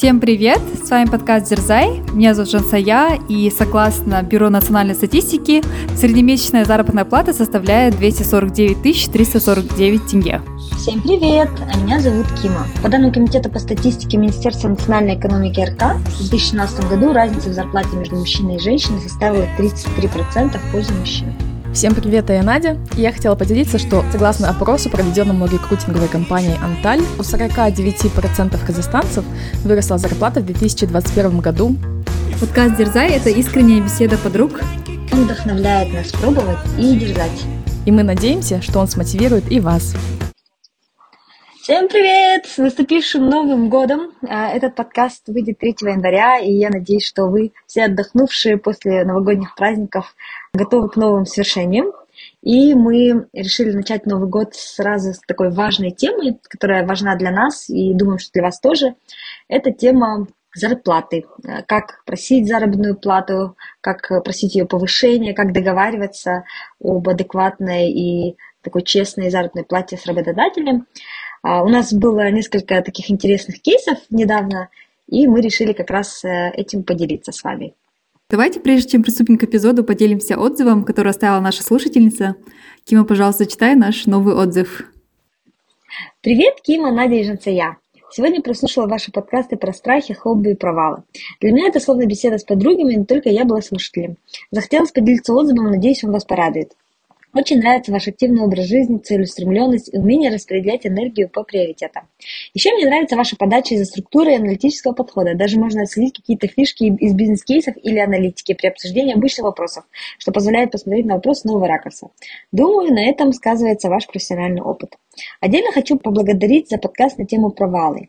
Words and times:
Всем 0.00 0.18
привет! 0.18 0.62
С 0.82 0.88
вами 0.88 1.10
подкаст 1.10 1.50
Дерзай. 1.50 2.00
Меня 2.14 2.32
зовут 2.32 2.50
Жансая, 2.50 3.20
и 3.28 3.50
согласно 3.50 4.22
Бюро 4.22 4.48
национальной 4.48 4.94
статистики, 4.94 5.62
среднемесячная 5.94 6.64
заработная 6.64 7.04
плата 7.04 7.34
составляет 7.34 7.98
249 7.98 9.12
349 9.12 10.06
тенге. 10.06 10.40
Всем 10.78 11.02
привет! 11.02 11.50
А 11.70 11.76
меня 11.76 12.00
зовут 12.00 12.24
Кима. 12.40 12.66
По 12.82 12.88
данным 12.88 13.12
Комитета 13.12 13.50
по 13.50 13.58
статистике 13.58 14.16
Министерства 14.16 14.68
национальной 14.68 15.16
экономики 15.16 15.60
РК, 15.60 15.98
в 15.98 16.30
2016 16.30 16.88
году 16.88 17.12
разница 17.12 17.50
в 17.50 17.52
зарплате 17.52 17.94
между 17.94 18.16
мужчиной 18.16 18.56
и 18.56 18.58
женщиной 18.58 19.02
составила 19.02 19.44
33% 19.58 20.56
в 20.56 20.72
пользу 20.72 20.94
мужчин. 20.94 21.26
Всем 21.72 21.94
привет, 21.94 22.28
я 22.30 22.42
Надя. 22.42 22.76
И 22.96 23.00
я 23.00 23.12
хотела 23.12 23.36
поделиться, 23.36 23.78
что 23.78 24.04
согласно 24.10 24.50
опросу, 24.50 24.90
проведенному 24.90 25.46
рекрутинговой 25.46 26.08
компанией 26.08 26.56
Анталь, 26.60 27.00
у 27.16 27.22
49% 27.22 28.66
казахстанцев 28.66 29.24
выросла 29.62 29.96
зарплата 29.96 30.40
в 30.40 30.46
2021 30.46 31.38
году. 31.38 31.76
Подкаст 32.40 32.76
«Дерзай»— 32.76 33.10
это 33.12 33.30
искренняя 33.30 33.80
беседа 33.80 34.18
подруг. 34.18 34.60
Он 35.12 35.24
вдохновляет 35.24 35.94
нас 35.94 36.08
пробовать 36.08 36.58
и 36.76 36.96
дерзать. 36.96 37.44
И 37.86 37.92
мы 37.92 38.02
надеемся, 38.02 38.60
что 38.62 38.80
он 38.80 38.88
смотивирует 38.88 39.50
и 39.50 39.60
вас. 39.60 39.94
Всем 41.70 41.86
привет! 41.86 42.46
С 42.46 42.58
наступившим 42.58 43.28
Новым 43.28 43.70
годом! 43.70 44.10
А, 44.28 44.48
этот 44.48 44.74
подкаст 44.74 45.28
выйдет 45.28 45.60
3 45.60 45.76
января, 45.82 46.40
и 46.40 46.50
я 46.50 46.68
надеюсь, 46.68 47.06
что 47.06 47.26
вы 47.26 47.52
все 47.68 47.84
отдохнувшие 47.84 48.58
после 48.58 49.04
новогодних 49.04 49.54
праздников 49.54 50.16
готовы 50.52 50.88
к 50.88 50.96
новым 50.96 51.26
свершениям. 51.26 51.92
И 52.42 52.74
мы 52.74 53.28
решили 53.32 53.70
начать 53.70 54.04
Новый 54.04 54.28
год 54.28 54.56
сразу 54.56 55.14
с 55.14 55.20
такой 55.20 55.50
важной 55.50 55.92
темы, 55.92 56.40
которая 56.42 56.84
важна 56.84 57.14
для 57.14 57.30
нас 57.30 57.70
и 57.70 57.94
думаю, 57.94 58.18
что 58.18 58.32
для 58.32 58.42
вас 58.42 58.58
тоже. 58.58 58.96
Это 59.46 59.70
тема 59.70 60.26
зарплаты, 60.52 61.26
как 61.68 62.02
просить 62.04 62.48
заработную 62.48 62.96
плату, 62.96 63.56
как 63.80 64.08
просить 64.24 64.56
ее 64.56 64.66
повышения, 64.66 65.34
как 65.34 65.52
договариваться 65.52 66.42
об 66.82 67.08
адекватной 67.08 67.92
и 67.92 68.36
такой 68.62 68.82
честной 68.82 69.30
заработной 69.30 69.64
плате 69.64 69.96
с 69.96 70.06
работодателем. 70.06 70.86
А, 71.42 71.62
у 71.62 71.68
нас 71.68 71.92
было 71.92 72.30
несколько 72.30 72.82
таких 72.82 73.10
интересных 73.10 73.60
кейсов 73.60 73.98
недавно, 74.10 74.68
и 75.08 75.26
мы 75.26 75.40
решили 75.40 75.72
как 75.72 75.90
раз 75.90 76.24
э, 76.24 76.50
этим 76.54 76.82
поделиться 76.82 77.32
с 77.32 77.42
вами. 77.42 77.74
Давайте, 78.28 78.60
прежде 78.60 78.90
чем 78.90 79.02
приступим 79.02 79.38
к 79.38 79.44
эпизоду, 79.44 79.82
поделимся 79.82 80.38
отзывом, 80.38 80.84
который 80.84 81.08
оставила 81.08 81.40
наша 81.40 81.64
слушательница. 81.64 82.36
Кима, 82.84 83.04
пожалуйста, 83.04 83.46
читай 83.46 83.74
наш 83.74 84.06
новый 84.06 84.34
отзыв. 84.34 84.84
Привет, 86.20 86.60
Кима, 86.62 86.92
Надя 86.92 87.16
и 87.16 87.24
Жансая. 87.24 87.78
Сегодня 88.12 88.42
прослушала 88.42 88.86
ваши 88.86 89.10
подкасты 89.10 89.56
про 89.56 89.72
страхи, 89.72 90.14
хобби 90.14 90.50
и 90.50 90.54
провалы. 90.54 91.04
Для 91.40 91.52
меня 91.52 91.68
это 91.68 91.80
словно 91.80 92.06
беседа 92.06 92.38
с 92.38 92.44
подругами, 92.44 92.96
но 92.96 93.04
только 93.04 93.30
я 93.30 93.44
была 93.44 93.62
слушателем. 93.62 94.16
Захотелось 94.50 94.92
поделиться 94.92 95.32
отзывом, 95.32 95.70
надеюсь, 95.70 96.04
он 96.04 96.12
вас 96.12 96.24
порадует. 96.24 96.72
Очень 97.32 97.58
нравится 97.58 97.92
ваш 97.92 98.08
активный 98.08 98.42
образ 98.42 98.66
жизни, 98.66 98.98
целеустремленность 98.98 99.92
и 99.94 99.98
умение 99.98 100.32
распределять 100.32 100.84
энергию 100.84 101.28
по 101.28 101.44
приоритетам. 101.44 102.08
Еще 102.54 102.72
мне 102.72 102.86
нравится 102.86 103.16
ваша 103.16 103.36
подача 103.36 103.74
из-за 103.74 103.84
структуры 103.84 104.32
и 104.32 104.36
аналитического 104.36 104.92
подхода. 104.94 105.34
Даже 105.36 105.58
можно 105.58 105.82
отследить 105.82 106.16
какие-то 106.16 106.48
фишки 106.48 106.84
из 106.84 107.14
бизнес-кейсов 107.14 107.74
или 107.80 107.98
аналитики 107.98 108.54
при 108.54 108.66
обсуждении 108.66 109.14
обычных 109.14 109.44
вопросов, 109.44 109.84
что 110.18 110.32
позволяет 110.32 110.72
посмотреть 110.72 111.06
на 111.06 111.14
вопрос 111.14 111.44
нового 111.44 111.68
ракурса. 111.68 112.08
Думаю, 112.50 112.92
на 112.92 113.08
этом 113.08 113.32
сказывается 113.32 113.88
ваш 113.88 114.08
профессиональный 114.08 114.62
опыт. 114.62 114.96
Отдельно 115.40 115.70
хочу 115.70 115.98
поблагодарить 115.98 116.68
за 116.68 116.78
подкаст 116.78 117.16
на 117.18 117.26
тему 117.26 117.50
провалы 117.50 118.08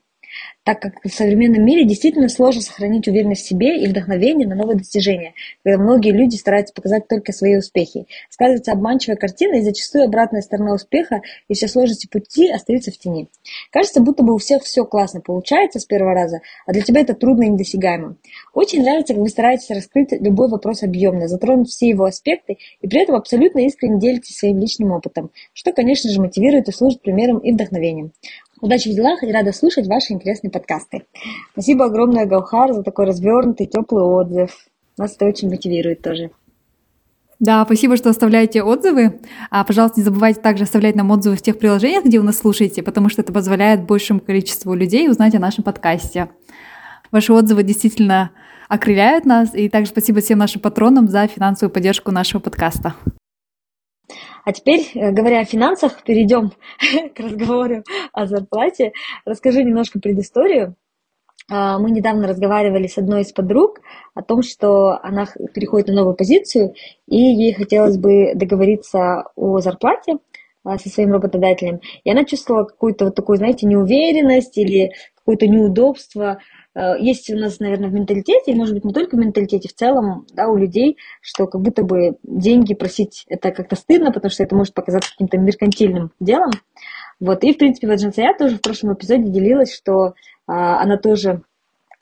так 0.64 0.80
как 0.80 1.04
в 1.04 1.10
современном 1.10 1.66
мире 1.66 1.86
действительно 1.86 2.30
сложно 2.30 2.62
сохранить 2.62 3.08
уверенность 3.08 3.44
в 3.44 3.48
себе 3.48 3.82
и 3.82 3.88
вдохновение 3.88 4.48
на 4.48 4.56
новые 4.56 4.78
достижения, 4.78 5.34
когда 5.64 5.82
многие 5.82 6.12
люди 6.12 6.36
стараются 6.36 6.74
показать 6.74 7.08
только 7.08 7.34
свои 7.34 7.58
успехи. 7.58 8.06
Сказывается 8.30 8.72
обманчивая 8.72 9.16
картина 9.16 9.56
и 9.56 9.62
зачастую 9.62 10.06
обратная 10.06 10.42
сторона 10.42 10.74
успеха 10.74 11.22
и 11.48 11.54
все 11.54 11.68
сложности 11.68 12.08
пути 12.08 12.50
остаются 12.50 12.92
в 12.92 12.98
тени. 12.98 13.28
Кажется, 13.72 14.02
будто 14.02 14.24
бы 14.24 14.34
у 14.34 14.38
всех 14.38 14.64
все 14.64 14.86
классно 14.86 15.22
получается 15.22 15.80
с 15.80 15.86
первого 15.86 16.14
раза, 16.14 16.42
а 16.66 16.74
для 16.74 16.82
тебя 16.82 17.02
это 17.02 17.16
трудно 17.16 17.44
и 17.44 17.50
недосягаемо. 17.50 18.18
Очень 18.54 18.84
нравится, 18.84 19.14
как 19.14 19.24
вы 19.24 19.30
стараетесь 19.30 19.70
раскрыть 19.72 20.12
любой 20.12 20.48
вопрос 20.48 20.84
объемно, 20.84 21.28
затронуть 21.28 21.70
все 21.70 21.90
его 21.90 22.06
аспекты 22.06 22.58
и 22.82 22.88
при 22.88 23.02
этом 23.02 23.16
абсолютно 23.16 23.60
искренне 23.66 24.00
делитесь 24.00 24.38
своим 24.38 24.60
личным 24.60 24.92
опытом, 24.92 25.32
что, 25.54 25.72
конечно 25.72 26.12
же, 26.12 26.22
мотивирует 26.22 26.68
и 26.68 26.72
служит 26.72 27.02
примером 27.02 27.40
и 27.40 27.52
вдохновением. 27.52 28.12
Удачи 28.62 28.92
в 28.92 28.96
делах 28.96 29.24
и 29.24 29.32
рада 29.32 29.52
слушать 29.54 29.88
ваши 29.88 30.14
интересные 30.14 30.52
подкасты. 30.52 31.04
Спасибо 31.54 31.86
огромное, 31.86 32.28
Гаухар, 32.28 32.74
за 32.74 32.84
такой 32.84 33.06
развернутый, 33.06 33.66
теплый 33.66 34.04
отзыв. 34.04 34.52
Нас 34.98 35.16
это 35.16 35.26
очень 35.26 35.50
мотивирует 35.50 36.04
тоже. 36.04 36.30
Да, 37.40 37.66
спасибо, 37.66 37.98
что 37.98 38.12
оставляете 38.12 38.62
отзывы. 38.62 39.20
А, 39.50 39.64
пожалуйста, 39.64 40.00
не 40.00 40.04
забывайте 40.04 40.42
также 40.42 40.66
оставлять 40.66 40.96
нам 40.96 41.10
отзывы 41.10 41.38
в 41.38 41.42
тех 41.42 41.58
приложениях, 41.58 42.06
где 42.06 42.20
вы 42.20 42.26
нас 42.26 42.38
слушаете, 42.38 42.84
потому 42.84 43.10
что 43.10 43.24
это 43.24 43.34
позволяет 43.34 43.88
большему 43.88 44.20
количеству 44.20 44.76
людей 44.76 45.10
узнать 45.10 45.34
о 45.34 45.40
нашем 45.40 45.64
подкасте. 45.64 46.30
Ваши 47.12 47.34
отзывы 47.34 47.64
действительно 47.64 48.30
окрыляют 48.70 49.26
нас, 49.26 49.56
и 49.56 49.70
также 49.70 49.90
спасибо 49.90 50.22
всем 50.22 50.38
нашим 50.38 50.62
патронам 50.62 51.08
за 51.08 51.26
финансовую 51.26 51.74
поддержку 51.74 52.12
нашего 52.12 52.40
подкаста. 52.40 52.94
А 54.44 54.52
теперь, 54.54 54.90
э, 54.94 55.12
говоря 55.12 55.42
о 55.42 55.46
финансах, 55.46 56.04
перейдем 56.04 56.52
к 57.16 57.20
разговору 57.20 57.84
о 58.14 58.26
зарплате. 58.26 58.94
Расскажи 59.26 59.64
немножко 59.64 60.00
предысторию. 60.00 60.76
А, 61.50 61.80
мы 61.80 61.92
недавно 61.92 62.28
разговаривали 62.28 62.88
с 62.88 62.98
одной 62.98 63.22
из 63.22 63.32
подруг 63.34 63.82
о 64.16 64.22
том, 64.22 64.42
что 64.42 65.00
она 65.04 65.26
переходит 65.54 65.88
на 65.88 65.96
новую 65.96 66.16
позицию, 66.16 66.74
и 67.08 67.18
ей 67.18 67.54
хотелось 67.54 67.98
бы 67.98 68.34
договориться 68.36 69.26
о 69.36 69.60
зарплате 69.60 70.18
а, 70.64 70.78
со 70.78 70.90
своим 70.90 71.12
работодателем. 71.12 71.82
И 72.04 72.12
она 72.12 72.24
чувствовала 72.24 72.66
какую-то 72.66 73.06
вот 73.06 73.16
такую, 73.16 73.38
знаете, 73.38 73.68
неуверенность 73.68 74.58
или 74.58 74.92
какое-то 75.18 75.48
неудобство 75.48 76.40
есть 77.00 77.30
у 77.30 77.38
нас, 77.38 77.60
наверное, 77.60 77.90
в 77.90 77.94
менталитете, 77.94 78.52
и, 78.52 78.56
может 78.56 78.74
быть, 78.74 78.86
не 78.86 78.94
только 78.94 79.16
в 79.16 79.20
менталитете, 79.20 79.68
в 79.68 79.74
целом, 79.74 80.26
да, 80.34 80.48
у 80.48 80.56
людей, 80.56 80.98
что 81.22 81.48
как 81.48 81.62
будто 81.62 81.84
бы 81.84 82.18
деньги 82.24 82.74
просить 82.74 83.26
это 83.28 83.52
как-то 83.52 83.76
стыдно, 83.76 84.12
потому 84.12 84.32
что 84.32 84.44
это 84.44 84.56
может 84.56 84.74
показаться 84.74 85.12
каким-то 85.12 85.38
меркантильным 85.38 86.12
делом. 86.20 86.52
Вот, 87.20 87.44
и, 87.44 87.54
в 87.54 87.58
принципе, 87.58 87.88
вот 87.88 88.00
Джансая 88.00 88.34
тоже 88.38 88.58
в 88.58 88.62
прошлом 88.62 88.94
эпизоде 88.94 89.30
делилась, 89.30 89.74
что 89.74 90.14
а, 90.48 90.82
она 90.82 90.98
тоже 90.98 91.44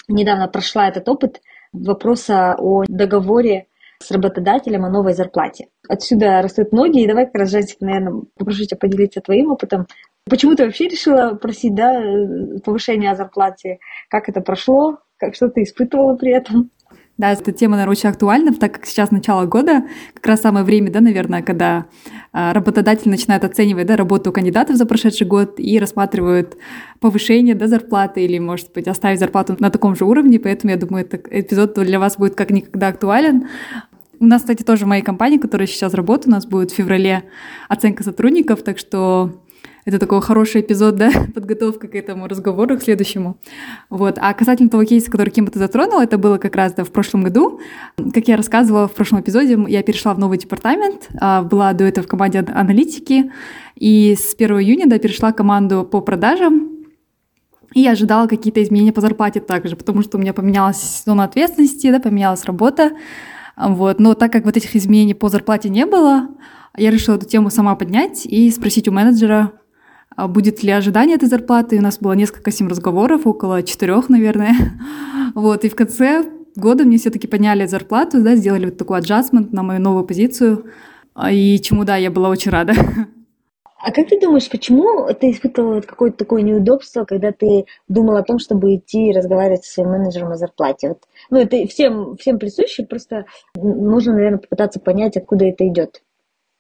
недавно 0.08 0.48
прошла 0.48 0.88
этот 0.88 1.08
опыт 1.10 1.42
вопроса 1.74 2.56
о 2.58 2.84
договоре 2.88 3.68
с 4.02 4.12
работодателем 4.12 4.86
о 4.86 4.90
новой 4.90 5.14
зарплате. 5.14 5.68
Отсюда 5.88 6.42
растут 6.42 6.72
ноги, 6.72 7.02
и 7.02 7.08
давай 7.08 7.26
как 7.26 7.36
раз, 7.36 7.50
Жансик, 7.50 7.82
наверное, 7.82 8.22
попрошу 8.38 8.64
тебя 8.64 8.78
поделиться 8.78 9.20
твоим 9.20 9.52
опытом, 9.52 9.88
Почему 10.26 10.56
ты 10.56 10.66
вообще 10.66 10.88
решила 10.88 11.34
просить 11.34 11.76
да, 11.76 12.02
повышения 12.64 13.16
зарплаты? 13.16 13.80
Как 14.10 14.30
это 14.30 14.42
прошло? 14.42 15.00
Как, 15.18 15.36
что 15.36 15.50
ты 15.50 15.64
испытывала 15.64 16.16
при 16.16 16.32
этом? 16.32 16.72
Да, 17.20 17.34
эта 17.34 17.52
тема, 17.52 17.74
наверное, 17.76 17.92
очень 17.92 18.10
актуальна, 18.10 18.54
так 18.54 18.76
как 18.76 18.86
сейчас 18.86 19.12
начало 19.12 19.46
года, 19.46 19.84
как 20.14 20.26
раз 20.26 20.40
самое 20.40 20.64
время, 20.64 20.90
да, 20.90 21.02
наверное, 21.02 21.42
когда 21.44 21.88
а, 22.32 22.54
работодатель 22.54 23.12
начинает 23.12 23.44
оценивать 23.44 23.88
да, 23.88 23.98
работу 23.98 24.32
кандидатов 24.32 24.78
за 24.78 24.86
прошедший 24.86 25.28
год 25.28 25.56
и 25.58 25.80
рассматривают 25.80 26.56
повышение 27.02 27.56
да, 27.56 27.68
зарплаты 27.68 28.24
или, 28.24 28.40
может 28.40 28.72
быть, 28.72 28.88
оставить 28.88 29.20
зарплату 29.20 29.58
на 29.60 29.70
таком 29.70 29.98
же 29.98 30.06
уровне, 30.06 30.40
поэтому 30.40 30.72
я 30.72 30.78
думаю, 30.78 31.04
этот 31.04 31.28
эпизод 31.30 31.74
для 31.74 32.00
вас 32.00 32.16
будет 32.16 32.36
как 32.36 32.52
никогда 32.52 32.88
актуален. 32.88 33.50
У 34.22 34.26
нас, 34.26 34.44
кстати, 34.44 34.64
тоже 34.64 34.86
в 34.86 34.88
моей 34.88 35.04
компании, 35.04 35.40
которая 35.40 35.68
сейчас 35.68 35.94
работает, 35.94 36.28
у 36.28 36.32
нас 36.32 36.46
будет 36.46 36.72
в 36.72 36.76
феврале 36.76 37.24
оценка 37.68 38.04
сотрудников, 38.04 38.64
так 38.64 38.78
что 38.78 39.42
это 39.86 40.00
такой 40.00 40.22
хороший 40.22 40.62
эпизод, 40.62 40.96
да, 40.96 41.12
подготовка 41.34 41.88
к 41.88 41.96
этому 41.96 42.28
разговору, 42.28 42.78
к 42.78 42.84
следующему. 42.84 43.38
Вот. 43.90 44.18
А 44.20 44.34
касательно 44.34 44.70
того 44.70 44.84
кейса, 44.84 45.10
который 45.12 45.30
Кима 45.30 45.50
ты 45.50 45.60
затронула, 45.60 46.04
это 46.04 46.18
было 46.18 46.38
как 46.38 46.56
раз 46.56 46.74
да, 46.74 46.84
в 46.84 46.92
прошлом 46.92 47.24
году. 47.24 47.60
Как 48.14 48.28
я 48.28 48.38
рассказывала 48.38 48.88
в 48.88 48.94
прошлом 48.94 49.22
эпизоде, 49.22 49.58
я 49.68 49.84
перешла 49.84 50.14
в 50.14 50.20
новый 50.20 50.38
департамент, 50.38 51.10
а, 51.20 51.44
была 51.44 51.74
до 51.74 51.86
этого 51.86 52.06
в 52.06 52.10
команде 52.10 52.40
аналитики, 52.40 53.32
и 53.76 54.16
с 54.16 54.36
1 54.36 54.60
июня 54.60 54.88
да, 54.88 55.00
перешла 55.00 55.32
команду 55.32 55.84
по 55.84 56.02
продажам, 56.02 56.70
и 57.74 57.82
я 57.82 57.92
ожидала 57.92 58.28
какие-то 58.28 58.64
изменения 58.64 58.92
по 58.92 59.02
зарплате 59.02 59.40
также, 59.40 59.76
потому 59.76 60.02
что 60.02 60.18
у 60.18 60.22
меня 60.22 60.34
поменялась 60.34 61.04
зона 61.06 61.26
ответственности, 61.26 61.92
да, 61.92 62.00
поменялась 62.00 62.46
работа. 62.46 62.92
Вот. 63.56 64.00
Но 64.00 64.14
так 64.16 64.32
как 64.32 64.46
вот 64.46 64.58
этих 64.58 64.76
изменений 64.76 65.14
по 65.14 65.30
зарплате 65.30 65.70
не 65.70 65.86
было, 65.86 66.30
я 66.78 66.92
решила 66.92 67.16
эту 67.16 67.28
тему 67.28 67.50
сама 67.50 67.76
поднять 67.76 68.26
и 68.26 68.50
спросить 68.52 68.88
у 68.88 68.92
менеджера, 68.92 69.52
будет 70.28 70.64
ли 70.64 70.72
ожидание 70.72 71.16
этой 71.16 71.30
зарплаты. 71.30 71.78
У 71.78 71.82
нас 71.82 72.00
было 72.00 72.14
несколько 72.14 72.52
с 72.52 72.60
ним 72.60 72.70
разговоров, 72.70 73.26
около 73.26 73.64
четырех, 73.64 74.10
наверное. 74.10 74.54
Вот, 75.36 75.64
и 75.64 75.70
в 75.70 75.76
конце 75.76 76.26
года 76.56 76.84
мне 76.86 76.98
все-таки 76.98 77.28
подняли 77.28 77.68
зарплату, 77.68 78.24
да, 78.24 78.36
сделали 78.36 78.66
вот 78.66 78.78
такой 78.78 78.98
аджастмент 78.98 79.54
на 79.54 79.62
мою 79.62 79.80
новую 79.80 80.04
позицию, 80.06 80.66
и 81.32 81.60
чему, 81.62 81.84
да, 81.84 81.98
я 81.98 82.10
была 82.10 82.30
очень 82.30 82.52
рада. 82.52 82.74
А 83.82 83.94
как 83.94 84.10
ты 84.10 84.20
думаешь, 84.20 84.50
почему 84.50 85.08
ты 85.14 85.32
испытывала 85.32 85.80
какое-то 85.80 86.18
такое 86.18 86.42
неудобство, 86.42 87.06
когда 87.06 87.32
ты 87.32 87.66
думал 87.88 88.18
о 88.18 88.24
том, 88.24 88.38
чтобы 88.38 88.76
идти 88.76 89.08
и 89.08 89.14
разговаривать 89.14 89.64
со 89.64 89.72
своим 89.72 89.92
менеджером 89.92 90.34
о 90.34 90.36
зарплате? 90.36 90.90
Вот, 90.90 91.04
ну, 91.30 91.40
это 91.40 91.66
всем, 91.66 92.18
всем 92.18 92.40
присуще, 92.40 92.84
просто 92.84 93.26
нужно, 93.56 94.16
наверное, 94.16 94.40
попытаться 94.40 94.82
понять, 94.82 95.16
откуда 95.16 95.46
это 95.46 95.66
идет. 95.66 96.02